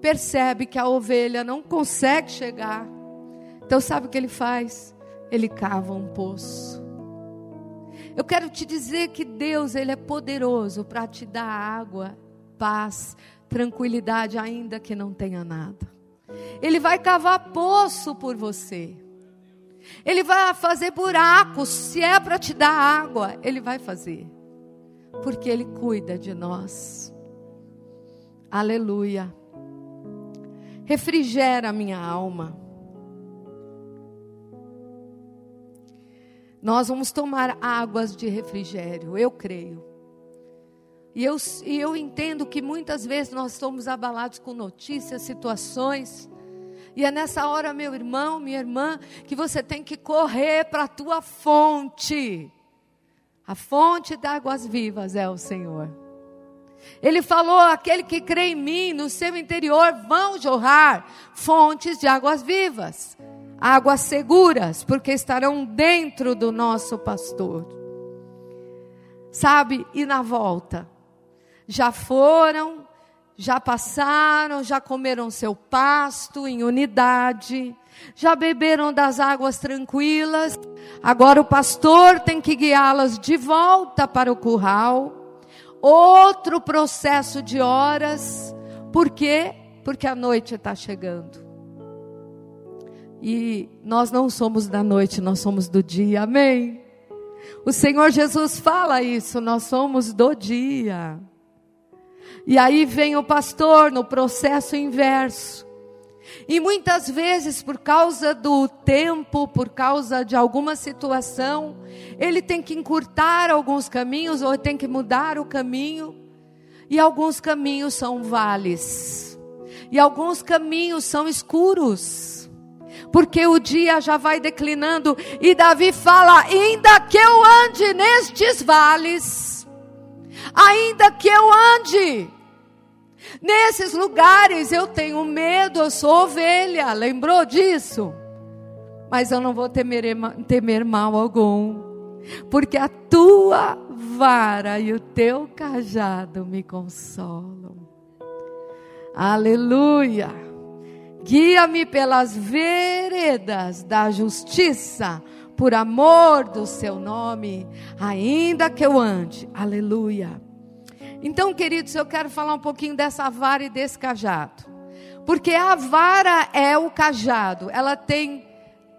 [0.00, 2.86] percebe que a ovelha não consegue chegar.
[3.64, 4.94] Então sabe o que ele faz?
[5.30, 6.84] Ele cava um poço.
[8.16, 12.16] Eu quero te dizer que Deus, ele é poderoso para te dar água,
[12.58, 13.16] paz,
[13.48, 15.86] tranquilidade, ainda que não tenha nada.
[16.62, 18.96] Ele vai cavar poço por você.
[20.04, 24.26] Ele vai fazer buracos, se é para te dar água, ele vai fazer.
[25.22, 27.14] Porque ele cuida de nós.
[28.50, 29.34] Aleluia.
[30.84, 32.56] Refrigera minha alma.
[36.62, 39.84] Nós vamos tomar águas de refrigério, eu creio.
[41.14, 46.28] E eu, e eu entendo que muitas vezes nós somos abalados com notícias, situações.
[46.94, 50.88] E é nessa hora, meu irmão, minha irmã, que você tem que correr para a
[50.88, 52.52] tua fonte.
[53.46, 56.05] A fonte de águas vivas é o Senhor.
[57.02, 62.42] Ele falou: aquele que crê em mim, no seu interior vão jorrar fontes de águas
[62.42, 63.16] vivas
[63.60, 67.66] águas seguras, porque estarão dentro do nosso pastor.
[69.30, 70.88] Sabe, e na volta?
[71.66, 72.86] Já foram,
[73.36, 77.74] já passaram, já comeram seu pasto em unidade,
[78.14, 80.58] já beberam das águas tranquilas.
[81.02, 85.25] Agora o pastor tem que guiá-las de volta para o curral.
[85.80, 88.54] Outro processo de horas.
[88.92, 89.54] Por quê?
[89.84, 91.44] Porque a noite está chegando.
[93.20, 96.22] E nós não somos da noite, nós somos do dia.
[96.22, 96.80] Amém.
[97.64, 101.18] O Senhor Jesus fala isso, nós somos do dia.
[102.46, 105.65] E aí vem o pastor no processo inverso.
[106.48, 111.76] E muitas vezes, por causa do tempo, por causa de alguma situação,
[112.18, 116.14] ele tem que encurtar alguns caminhos ou tem que mudar o caminho.
[116.88, 119.38] E alguns caminhos são vales.
[119.90, 122.36] E alguns caminhos são escuros
[123.12, 125.16] porque o dia já vai declinando.
[125.40, 129.66] E Davi fala: ainda que eu ande nestes vales,
[130.54, 132.35] ainda que eu ande
[133.40, 136.92] nesses lugares, eu tenho medo, eu sou ovelha.
[136.92, 138.12] Lembrou disso?
[139.10, 140.04] Mas eu não vou temer,
[140.46, 141.80] temer mal algum,
[142.50, 147.76] porque a tua vara e o teu cajado me consolam.
[149.14, 150.28] Aleluia.
[151.22, 155.22] Guia-me pelas veredas da justiça,
[155.56, 157.66] por amor do seu nome,
[157.98, 159.48] ainda que eu ande.
[159.54, 160.45] Aleluia.
[161.22, 164.64] Então, queridos, eu quero falar um pouquinho dessa vara e desse cajado.
[165.24, 168.46] Porque a vara é o cajado, ela tem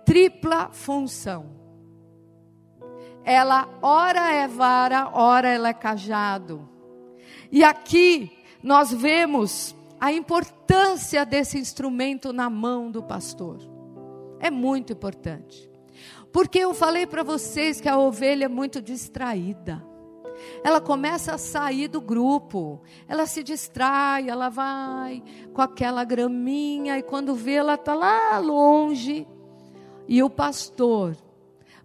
[0.05, 1.57] tripla função.
[3.23, 6.67] Ela, ora é vara, ora ela é cajado.
[7.51, 13.59] E aqui nós vemos a importância desse instrumento na mão do pastor.
[14.39, 15.69] É muito importante.
[16.31, 19.83] Porque eu falei para vocês que a ovelha é muito distraída.
[20.63, 25.23] Ela começa a sair do grupo, ela se distrai, ela vai
[25.53, 29.27] com aquela graminha e quando vê ela está lá longe.
[30.07, 31.15] E o pastor,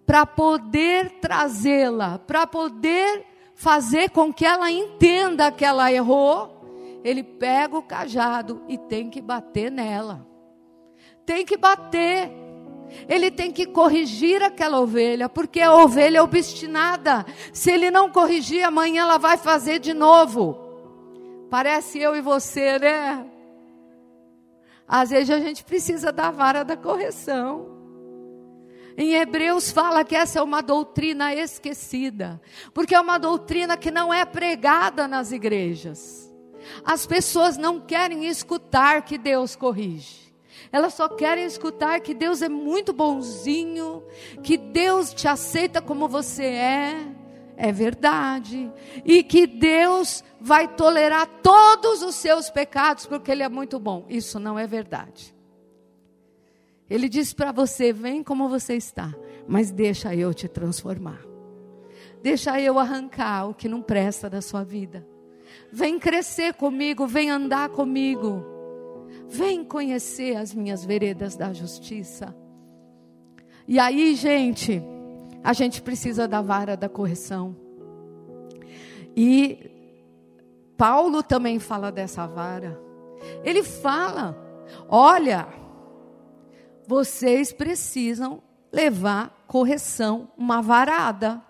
[0.05, 7.77] para poder trazê-la, para poder fazer com que ela entenda que ela errou, ele pega
[7.77, 10.25] o cajado e tem que bater nela.
[11.25, 12.42] Tem que bater.
[13.07, 17.25] Ele tem que corrigir aquela ovelha, porque a ovelha é obstinada.
[17.51, 20.57] Se ele não corrigir, amanhã ela vai fazer de novo.
[21.49, 23.25] Parece eu e você, né?
[24.87, 27.73] Às vezes a gente precisa da vara da correção.
[28.95, 32.39] Em Hebreus fala que essa é uma doutrina esquecida,
[32.73, 36.31] porque é uma doutrina que não é pregada nas igrejas.
[36.85, 40.22] As pessoas não querem escutar que Deus corrige.
[40.73, 44.03] Elas só querem escutar que Deus é muito bonzinho,
[44.41, 46.97] que Deus te aceita como você é.
[47.55, 48.71] É verdade.
[49.05, 54.07] E que Deus vai tolerar todos os seus pecados porque Ele é muito bom.
[54.09, 55.35] Isso não é verdade.
[56.89, 59.13] Ele diz para você: vem como você está,
[59.47, 61.21] mas deixa eu te transformar.
[62.23, 65.05] Deixa eu arrancar o que não presta da sua vida.
[65.71, 68.52] Vem crescer comigo, vem andar comigo.
[69.29, 72.35] Vem conhecer as minhas veredas da justiça.
[73.67, 74.81] E aí, gente,
[75.43, 77.55] a gente precisa da vara da correção.
[79.15, 79.71] E
[80.77, 82.79] Paulo também fala dessa vara.
[83.43, 84.37] Ele fala:
[84.87, 85.47] olha,
[86.87, 91.41] vocês precisam levar correção, uma varada.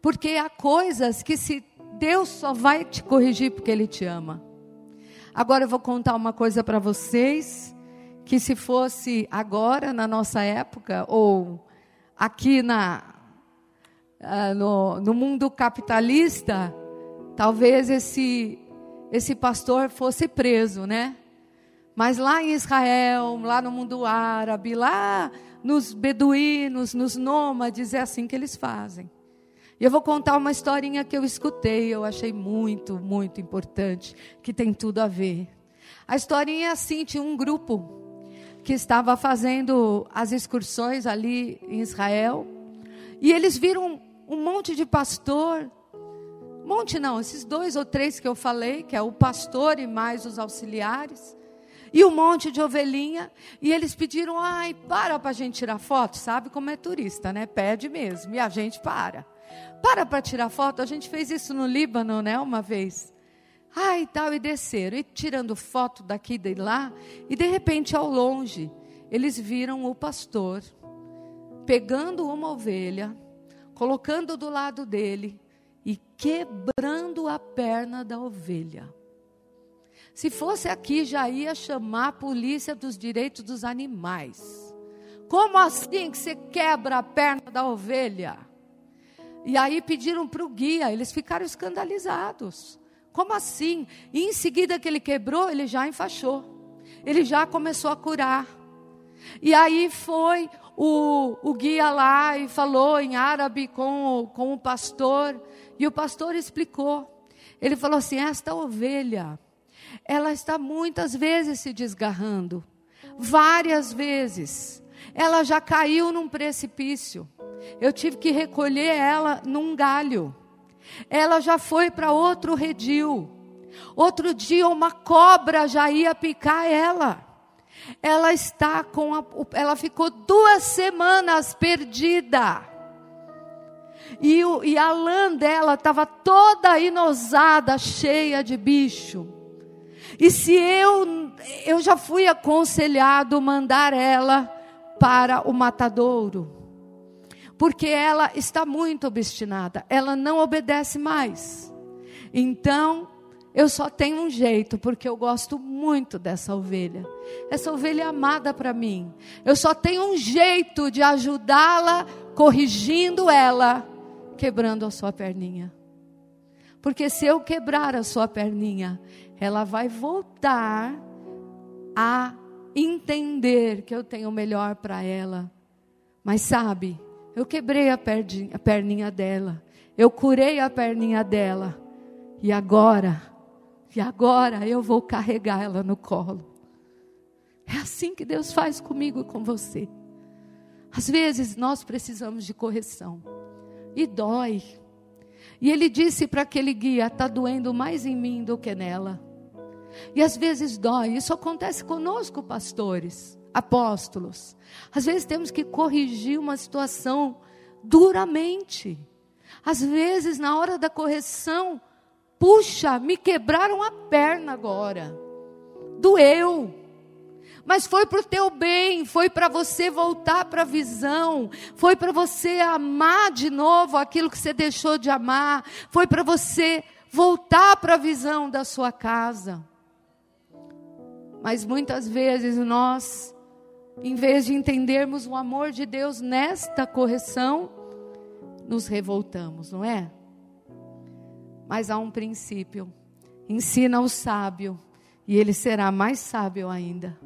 [0.00, 1.62] Porque há coisas que se
[1.98, 4.42] Deus só vai te corrigir porque Ele te ama.
[5.34, 7.74] Agora eu vou contar uma coisa para vocês,
[8.24, 11.64] que se fosse agora, na nossa época, ou
[12.16, 13.02] aqui na,
[14.20, 16.74] uh, no, no mundo capitalista,
[17.36, 18.58] talvez esse,
[19.12, 21.16] esse pastor fosse preso, né?
[21.94, 25.30] Mas lá em Israel, lá no mundo árabe, lá
[25.62, 29.10] nos beduínos, nos nômades, é assim que eles fazem.
[29.80, 34.52] E eu vou contar uma historinha que eu escutei, eu achei muito, muito importante, que
[34.52, 35.48] tem tudo a ver.
[36.06, 37.88] A historinha é assim: tinha um grupo
[38.62, 42.46] que estava fazendo as excursões ali em Israel,
[43.22, 45.70] e eles viram um monte de pastor,
[46.62, 50.26] monte não, esses dois ou três que eu falei, que é o pastor e mais
[50.26, 51.34] os auxiliares,
[51.90, 56.18] e um monte de ovelhinha, e eles pediram, ai, para para a gente tirar foto,
[56.18, 57.46] sabe como é turista, né?
[57.46, 59.24] Pede mesmo, e a gente para.
[59.82, 60.82] Para para tirar foto.
[60.82, 63.12] A gente fez isso no Líbano, né, uma vez.
[63.98, 66.92] E tal, e desceram, e tirando foto daqui e de lá,
[67.28, 68.70] e de repente, ao longe,
[69.10, 70.62] eles viram o pastor
[71.64, 73.16] pegando uma ovelha,
[73.74, 75.40] colocando do lado dele
[75.84, 78.92] e quebrando a perna da ovelha.
[80.12, 84.74] Se fosse aqui, já ia chamar a polícia dos direitos dos animais.
[85.28, 88.49] Como assim que você quebra a perna da ovelha?
[89.44, 92.78] E aí pediram para o guia, eles ficaram escandalizados.
[93.12, 93.86] Como assim?
[94.12, 96.44] E em seguida que ele quebrou, ele já enfaixou.
[97.04, 98.46] Ele já começou a curar.
[99.42, 105.40] E aí foi o, o guia lá e falou em árabe com, com o pastor.
[105.78, 107.28] E o pastor explicou.
[107.60, 109.38] Ele falou assim: Esta ovelha,
[110.04, 112.64] ela está muitas vezes se desgarrando.
[113.18, 114.82] Várias vezes.
[115.14, 117.28] Ela já caiu num precipício.
[117.80, 120.34] Eu tive que recolher ela num galho.
[121.08, 123.30] Ela já foi para outro redil.
[123.94, 127.24] Outro dia uma cobra já ia picar ela.
[128.02, 132.62] Ela está com a, ela ficou duas semanas perdida.
[134.20, 139.28] E, o, e a lã dela estava toda inosada, cheia de bicho.
[140.18, 141.32] E se eu,
[141.64, 144.52] eu já fui aconselhado mandar ela
[144.98, 146.59] para o matadouro
[147.60, 151.70] porque ela está muito obstinada, ela não obedece mais.
[152.32, 153.06] Então,
[153.52, 157.06] eu só tenho um jeito, porque eu gosto muito dessa ovelha.
[157.50, 159.12] Essa ovelha é amada para mim.
[159.44, 163.86] Eu só tenho um jeito de ajudá-la, corrigindo ela,
[164.38, 165.70] quebrando a sua perninha.
[166.80, 168.98] Porque se eu quebrar a sua perninha,
[169.38, 170.98] ela vai voltar
[171.94, 172.32] a
[172.74, 175.52] entender que eu tenho o melhor para ela.
[176.24, 176.98] Mas sabe,
[177.34, 179.62] eu quebrei a perninha, a perninha dela.
[179.96, 181.80] Eu curei a perninha dela.
[182.42, 183.22] E agora,
[183.94, 186.44] e agora eu vou carregar ela no colo.
[187.66, 189.88] É assim que Deus faz comigo e com você.
[190.90, 193.22] Às vezes nós precisamos de correção.
[193.94, 194.62] E dói.
[195.60, 199.20] E ele disse para aquele guia: está doendo mais em mim do que nela.
[200.14, 201.10] E às vezes dói.
[201.10, 204.56] Isso acontece conosco, pastores apóstolos.
[204.92, 207.36] Às vezes temos que corrigir uma situação
[207.82, 208.98] duramente.
[209.64, 211.80] Às vezes, na hora da correção,
[212.38, 215.16] puxa, me quebraram a perna agora.
[215.98, 216.74] Doeu.
[217.64, 222.10] Mas foi para o teu bem, foi para você voltar para a visão, foi para
[222.10, 226.82] você amar de novo aquilo que você deixou de amar, foi para você
[227.12, 229.62] voltar para a visão da sua casa.
[231.42, 233.34] Mas muitas vezes nós
[234.02, 237.70] em vez de entendermos o amor de Deus nesta correção,
[238.66, 240.10] nos revoltamos, não é?
[241.68, 242.92] Mas há um princípio:
[243.48, 244.78] ensina o sábio,
[245.26, 247.18] e ele será mais sábio ainda.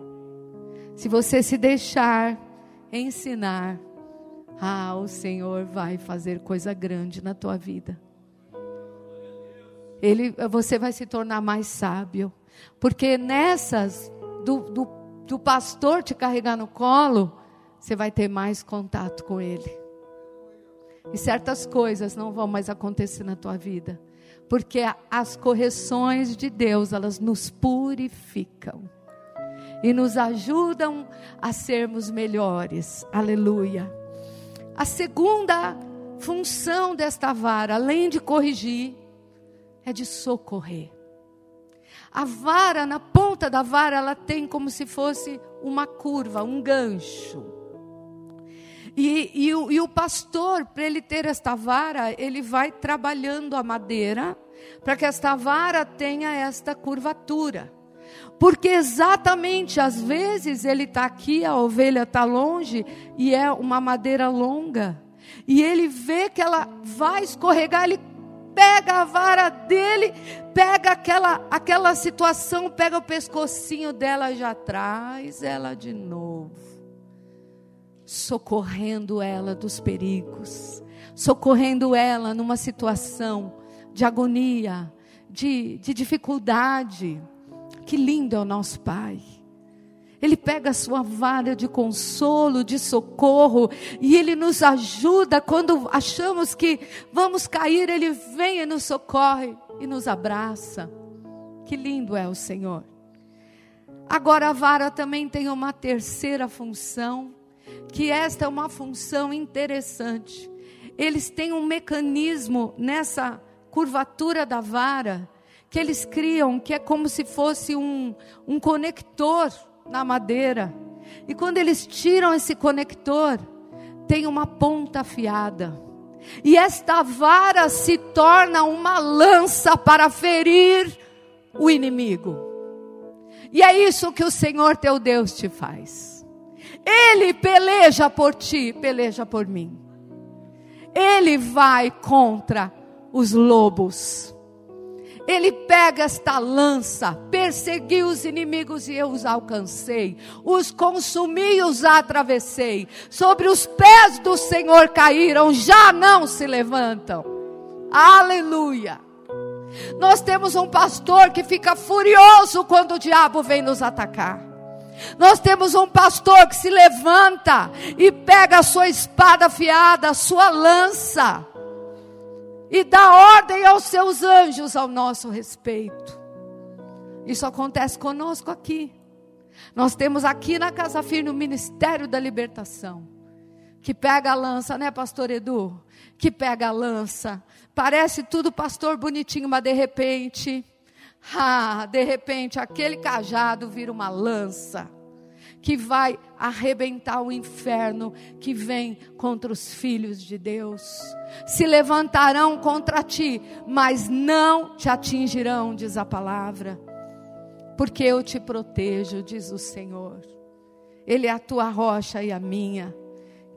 [0.97, 2.39] Se você se deixar
[2.93, 3.79] ensinar,
[4.61, 8.01] ah, o Senhor vai fazer coisa grande na tua vida.
[10.01, 12.33] Ele, você vai se tornar mais sábio,
[12.79, 14.13] porque nessas
[14.45, 17.33] do, do do pastor te carregar no colo,
[17.79, 19.79] você vai ter mais contato com ele.
[21.13, 24.01] E certas coisas não vão mais acontecer na tua vida,
[24.49, 28.89] porque as correções de Deus, elas nos purificam
[29.83, 31.07] e nos ajudam
[31.41, 33.07] a sermos melhores.
[33.13, 33.91] Aleluia.
[34.77, 35.77] A segunda
[36.19, 38.95] função desta vara, além de corrigir,
[39.85, 40.91] é de socorrer.
[42.11, 42.99] A vara, na
[43.35, 47.45] ponta da vara, ela tem como se fosse uma curva, um gancho.
[48.97, 53.63] E, e, o, e o pastor, para ele ter esta vara, ele vai trabalhando a
[53.65, 54.39] madeira
[54.85, 57.73] para que esta vara tenha esta curvatura.
[58.39, 62.87] Porque exatamente, às vezes, ele está aqui, a ovelha está longe
[63.19, 65.03] e é uma madeira longa.
[65.45, 67.99] E ele vê que ela vai escorregar, ele
[68.55, 70.13] pega a vara dele,
[70.55, 76.55] pega aquela, aquela situação, pega o pescocinho dela já traz ela de novo,
[78.05, 80.83] socorrendo ela dos perigos,
[81.15, 83.55] socorrendo ela numa situação
[83.93, 84.93] de agonia,
[85.29, 87.21] de, de dificuldade.
[87.85, 89.21] Que lindo é o nosso Pai.
[90.25, 93.71] Ele pega a sua vara de consolo, de socorro,
[94.01, 96.81] e Ele nos ajuda quando achamos que
[97.13, 100.91] vamos cair, Ele vem e nos socorre e nos abraça.
[101.67, 102.85] Que lindo é o Senhor.
[104.09, 107.35] Agora a vara também tem uma terceira função,
[107.93, 110.51] que esta é uma função interessante.
[110.97, 115.29] Eles têm um mecanismo nessa curvatura da vara
[115.69, 118.15] que eles criam, que é como se fosse um,
[118.49, 119.53] um conector
[119.89, 120.75] na madeira.
[121.29, 123.39] E quando eles tiram esse conector,
[124.07, 125.81] tem uma ponta afiada.
[126.43, 130.99] E esta vara se torna uma lança para ferir
[131.59, 132.37] o inimigo.
[133.53, 136.27] E é isso que o Senhor teu Deus te faz.
[136.85, 139.79] Ele peleja por ti, peleja por mim.
[140.95, 142.73] Ele vai contra
[143.13, 144.34] os lobos.
[145.27, 151.83] Ele pega esta lança, persegui os inimigos e eu os alcancei, os consumi e os
[151.83, 152.87] atravessei.
[153.09, 157.25] Sobre os pés do Senhor caíram, já não se levantam.
[157.91, 159.01] Aleluia.
[159.99, 164.41] Nós temos um pastor que fica furioso quando o diabo vem nos atacar.
[165.19, 170.51] Nós temos um pastor que se levanta e pega a sua espada afiada, a sua
[170.51, 171.54] lança
[172.71, 176.21] e dá ordem aos seus anjos ao nosso respeito.
[177.27, 178.93] Isso acontece conosco aqui.
[179.75, 183.09] Nós temos aqui na Casa Firme o Ministério da Libertação,
[183.81, 185.81] que pega a lança, né, pastor Edu?
[186.19, 187.43] Que pega a lança.
[187.75, 190.65] Parece tudo pastor bonitinho, mas de repente,
[191.35, 194.91] ah, de repente aquele cajado vira uma lança
[195.65, 200.83] que vai arrebentar o inferno que vem contra os filhos de Deus.
[201.47, 206.79] Se levantarão contra ti, mas não te atingirão, diz a palavra,
[207.79, 210.21] porque eu te protejo, diz o Senhor.
[211.07, 212.95] Ele é a tua rocha e a minha.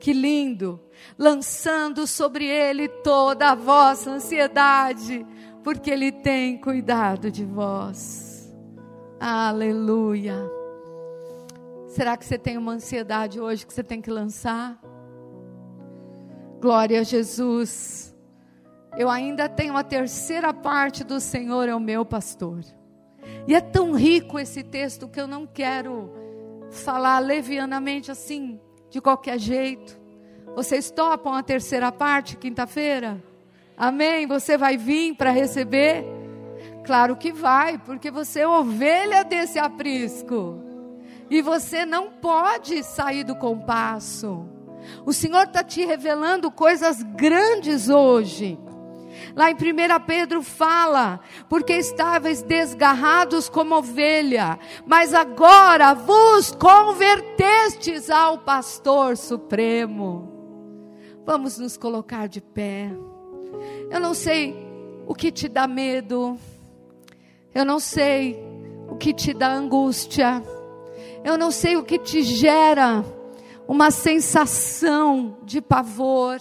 [0.00, 0.80] Que lindo!
[1.18, 5.26] Lançando sobre ele toda a vossa ansiedade,
[5.62, 8.50] porque ele tem cuidado de vós.
[9.20, 10.57] Aleluia.
[11.88, 14.78] Será que você tem uma ansiedade hoje que você tem que lançar?
[16.60, 18.14] Glória a Jesus.
[18.96, 22.60] Eu ainda tenho a terceira parte do Senhor é o meu pastor.
[23.46, 26.12] E é tão rico esse texto que eu não quero
[26.70, 28.60] falar levianamente assim,
[28.90, 29.98] de qualquer jeito.
[30.54, 33.22] Vocês topam a terceira parte quinta-feira?
[33.76, 34.26] Amém?
[34.26, 36.04] Você vai vir para receber?
[36.84, 40.67] Claro que vai, porque você é ovelha desse aprisco.
[41.30, 44.46] E você não pode sair do compasso.
[45.04, 48.58] O Senhor está te revelando coisas grandes hoje.
[49.34, 49.58] Lá em 1
[50.06, 60.32] Pedro fala, porque estáveis desgarrados como ovelha, mas agora vos convertestes ao pastor supremo.
[61.24, 62.90] Vamos nos colocar de pé.
[63.90, 64.56] Eu não sei
[65.06, 66.38] o que te dá medo,
[67.54, 68.38] eu não sei
[68.88, 70.42] o que te dá angústia.
[71.24, 73.04] Eu não sei o que te gera
[73.66, 76.40] uma sensação de pavor,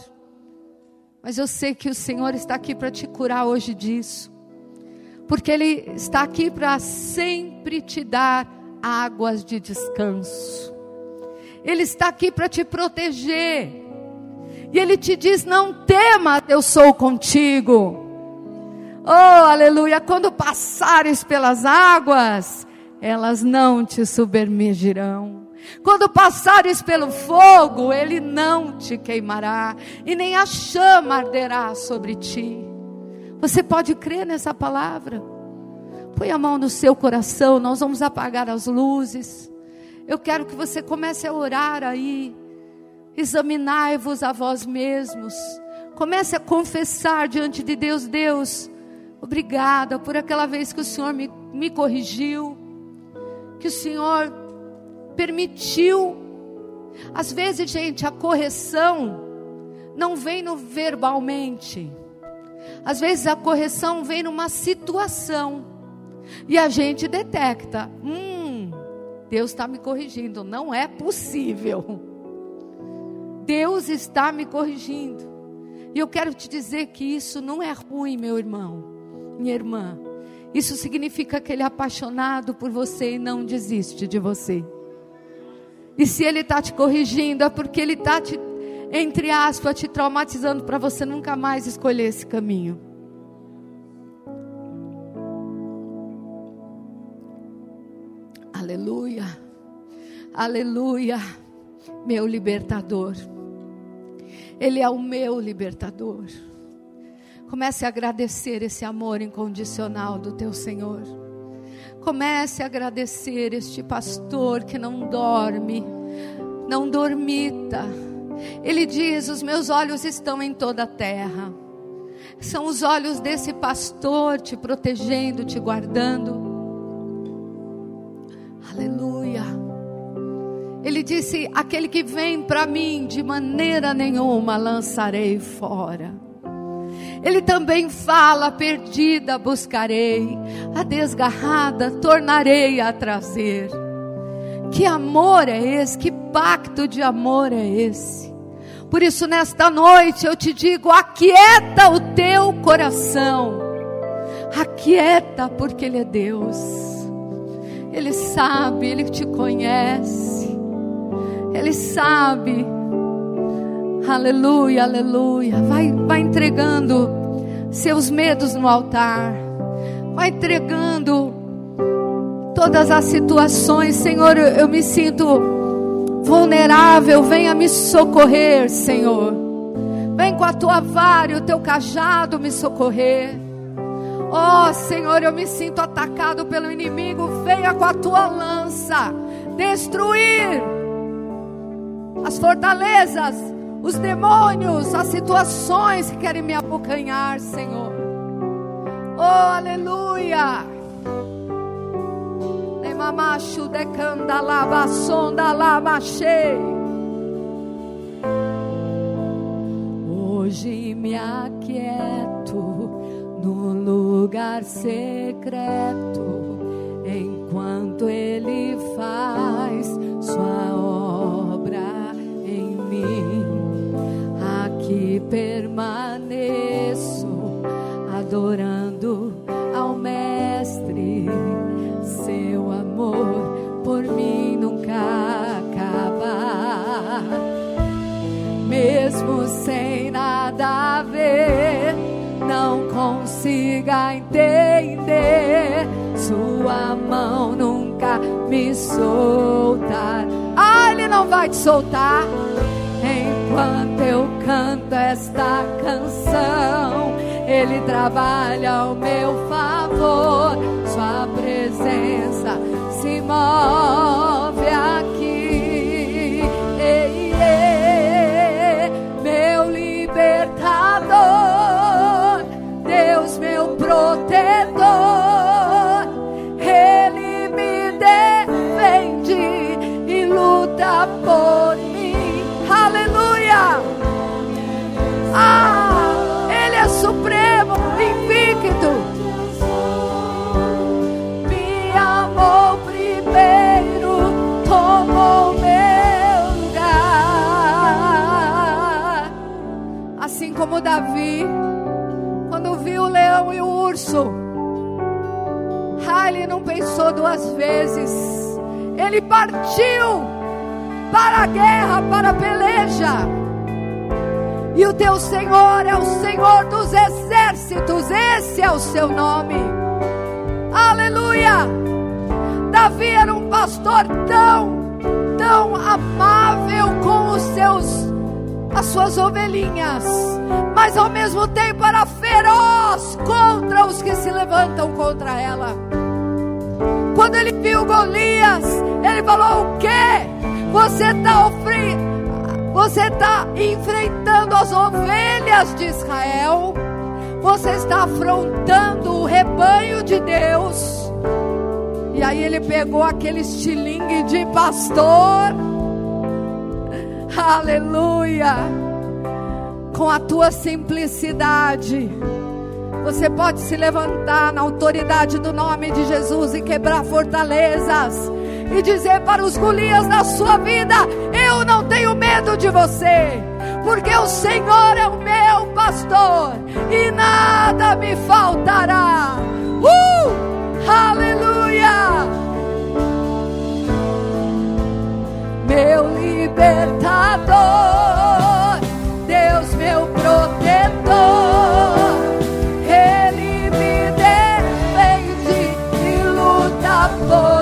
[1.22, 4.32] mas eu sei que o Senhor está aqui para te curar hoje disso,
[5.28, 8.48] porque Ele está aqui para sempre te dar
[8.82, 10.74] águas de descanso,
[11.64, 13.88] Ele está aqui para te proteger,
[14.72, 18.06] e Ele te diz: Não tema, eu sou contigo.
[19.04, 20.02] Oh, aleluia!
[20.02, 22.67] Quando passares pelas águas,
[23.02, 25.48] elas não te submergirão.
[25.84, 29.76] Quando passares pelo fogo, ele não te queimará,
[30.06, 32.58] e nem a chama arderá sobre ti.
[33.40, 35.22] Você pode crer nessa palavra?
[36.16, 39.52] Põe a mão no seu coração, nós vamos apagar as luzes.
[40.08, 42.36] Eu quero que você comece a orar aí.
[43.16, 45.34] Examinai-vos a vós mesmos.
[45.96, 48.70] Comece a confessar diante de Deus: Deus,
[49.22, 52.67] obrigada por aquela vez que o Senhor me, me corrigiu
[53.60, 54.32] que o Senhor
[55.16, 56.16] permitiu.
[57.14, 59.20] Às vezes, gente, a correção
[59.96, 61.92] não vem no verbalmente.
[62.86, 65.66] Às vezes a correção vem numa situação.
[66.48, 68.72] E a gente detecta: hum,
[69.30, 70.44] Deus está me corrigindo.
[70.44, 72.02] Não é possível.
[73.46, 75.26] Deus está me corrigindo.
[75.96, 78.84] E eu quero te dizer que isso não é ruim, meu irmão,
[79.40, 79.98] minha irmã.
[80.54, 84.64] Isso significa que ele é apaixonado por você e não desiste de você.
[85.98, 88.40] E se ele está te corrigindo, é porque ele está te,
[88.92, 92.80] entre aspas, te traumatizando para você nunca mais escolher esse caminho.
[98.54, 99.26] Aleluia,
[100.34, 101.18] aleluia,
[102.06, 103.16] meu libertador.
[104.60, 106.26] Ele é o meu libertador.
[107.50, 111.02] Comece a agradecer esse amor incondicional do teu Senhor.
[112.02, 115.84] Comece a agradecer este pastor que não dorme,
[116.68, 117.86] não dormita.
[118.64, 121.54] Ele diz: Os meus olhos estão em toda a terra.
[122.40, 126.46] São os olhos desse pastor te protegendo, te guardando.
[128.74, 129.44] Aleluia.
[130.84, 136.27] Ele disse: Aquele que vem para mim, de maneira nenhuma lançarei fora.
[137.24, 140.38] Ele também fala: perdida buscarei,
[140.76, 143.70] a desgarrada tornarei a trazer.
[144.72, 145.98] Que amor é esse?
[145.98, 148.34] Que pacto de amor é esse?
[148.90, 153.60] Por isso, nesta noite eu te digo: aquieta o teu coração,
[154.60, 156.58] aquieta, porque Ele é Deus,
[157.92, 160.58] Ele sabe, Ele te conhece,
[161.54, 162.77] Ele sabe
[164.08, 165.62] Aleluia, aleluia.
[165.64, 167.10] Vai, vai entregando
[167.72, 169.34] seus medos no altar.
[170.16, 171.34] Vai entregando
[172.56, 173.96] todas as situações.
[173.96, 177.22] Senhor, eu, eu me sinto vulnerável.
[177.24, 179.34] Venha me socorrer, Senhor.
[180.16, 183.38] Vem com a tua vara e o teu cajado me socorrer.
[184.32, 187.44] Oh, Senhor, eu me sinto atacado pelo inimigo.
[187.44, 189.14] Venha com a tua lança
[189.58, 190.64] destruir
[192.24, 197.94] as fortalezas os demônios, as situações que querem me abocanhar, Senhor.
[199.18, 200.66] Oh, aleluia.
[202.82, 206.00] Nemamachu decanda lava sonda lava
[210.10, 212.56] Hoje me aquieto
[213.44, 216.28] no lugar secreto
[217.06, 219.88] enquanto ele faz
[220.22, 221.07] sua obra
[224.88, 227.28] que permaneço
[228.18, 229.34] adorando
[229.76, 231.26] ao Mestre.
[232.24, 234.94] Seu amor por mim nunca
[235.60, 237.22] acaba,
[238.66, 241.94] mesmo sem nada a ver.
[242.48, 245.86] Não consiga entender,
[246.16, 250.26] Sua mão nunca me soltar.
[250.56, 252.24] Ah, Ele não vai te soltar
[253.18, 257.16] enquanto eu canto esta canção.
[257.48, 262.60] Ele trabalha ao meu favor, Sua presença
[263.02, 265.17] se move aqui.
[300.88, 301.46] Davi,
[302.50, 304.32] quando viu o leão e o urso,
[306.08, 308.10] ah, ele não pensou duas vezes.
[308.96, 310.24] Ele partiu
[311.12, 313.16] para a guerra, para a peleja.
[314.78, 319.60] E o teu Senhor é o Senhor dos exércitos, esse é o seu nome.
[320.72, 321.68] Aleluia!
[322.72, 324.98] Davi era um pastor tão,
[325.38, 328.07] tão amável com os seus
[328.78, 330.04] as suas ovelhinhas,
[330.76, 335.76] mas ao mesmo tempo era feroz contra os que se levantam contra ela.
[337.16, 338.64] Quando ele viu Golias,
[339.04, 340.72] ele falou: O que?
[340.72, 341.50] Você está?
[342.74, 346.76] Você está enfrentando as ovelhas de Israel.
[347.42, 351.12] Você está afrontando o rebanho de Deus.
[352.14, 355.77] E aí ele pegou aquele estilingue de pastor.
[357.38, 358.56] Aleluia.
[359.96, 362.10] Com a tua simplicidade.
[363.04, 368.32] Você pode se levantar na autoridade do nome de Jesus e quebrar fortalezas
[368.76, 370.96] e dizer para os Golias da sua vida:
[371.32, 373.32] Eu não tenho medo de você,
[373.84, 376.54] porque o Senhor é o meu pastor
[376.92, 379.38] e nada me faltará.
[379.82, 380.90] Uh!
[380.90, 382.47] Aleluia!
[385.78, 387.60] Meu libertador,
[389.28, 390.98] Deus meu protetor.
[392.90, 397.57] Ele me defende e luta por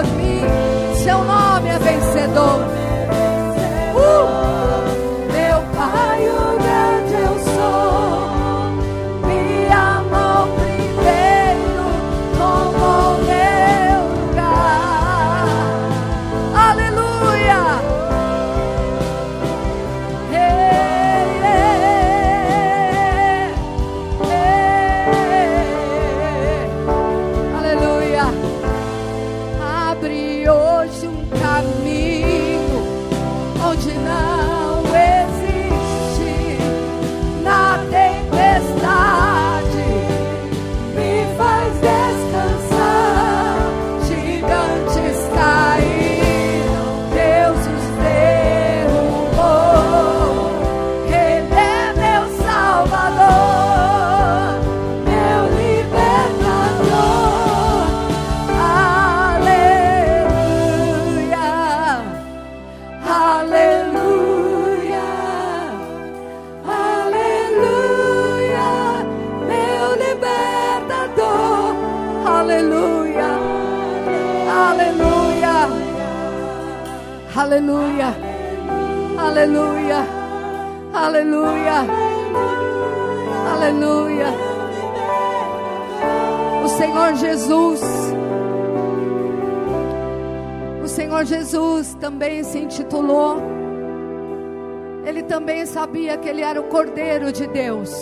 [95.46, 97.94] também sabia que ele era o Cordeiro de Deus.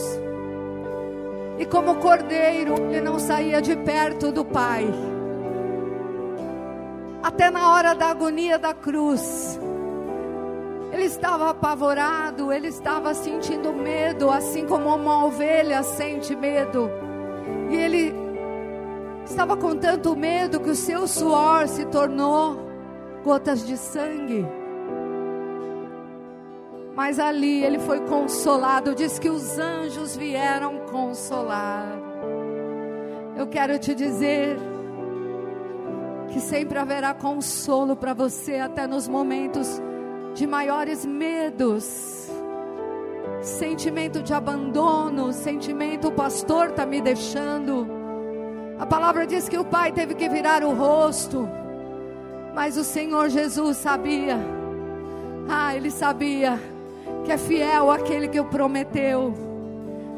[1.60, 4.88] E como cordeiro, ele não saía de perto do Pai
[7.22, 9.60] até na hora da agonia da cruz.
[10.94, 16.90] Ele estava apavorado, ele estava sentindo medo, assim como uma ovelha sente medo.
[17.70, 18.16] E ele
[19.26, 22.58] estava com tanto medo que o seu suor se tornou
[23.22, 24.63] gotas de sangue.
[27.04, 31.86] Mas ali ele foi consolado, diz que os anjos vieram consolar.
[33.36, 34.58] Eu quero te dizer,
[36.30, 39.82] que sempre haverá consolo para você, até nos momentos
[40.34, 42.30] de maiores medos,
[43.42, 47.86] sentimento de abandono, sentimento, o pastor está me deixando.
[48.80, 51.50] A palavra diz que o pai teve que virar o rosto,
[52.56, 54.38] mas o Senhor Jesus sabia,
[55.50, 56.72] ah, ele sabia
[57.24, 59.34] que é fiel aquele que o prometeu.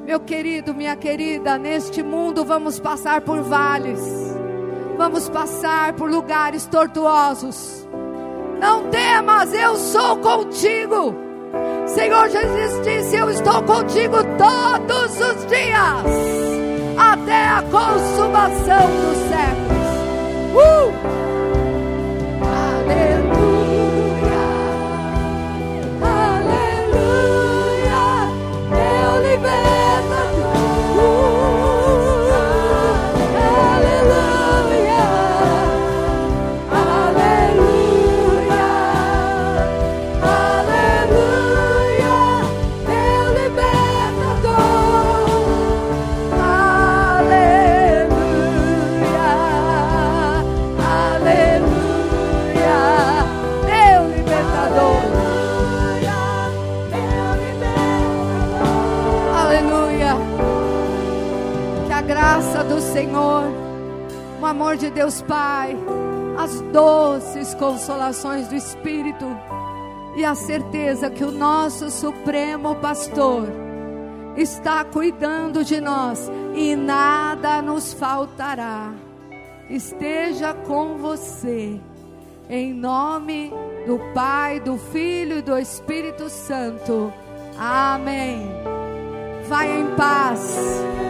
[0.05, 4.25] Meu querido, minha querida, neste mundo vamos passar por vales
[4.97, 7.87] Vamos passar por lugares tortuosos.
[8.59, 11.13] Não temas, eu sou contigo.
[11.85, 16.05] Senhor Jesus disse: Eu estou contigo todos os dias,
[16.97, 21.11] até a consumação dos séculos.
[21.11, 21.14] Uh!
[64.75, 65.75] Amor de Deus Pai,
[66.37, 69.25] as doces consolações do Espírito
[70.17, 73.47] e a certeza que o nosso Supremo Pastor
[74.35, 78.93] está cuidando de nós e nada nos faltará.
[79.69, 81.79] Esteja com você,
[82.49, 83.51] em nome
[83.87, 87.13] do Pai, do Filho e do Espírito Santo.
[87.57, 88.41] Amém.
[89.47, 91.05] Vai em paz.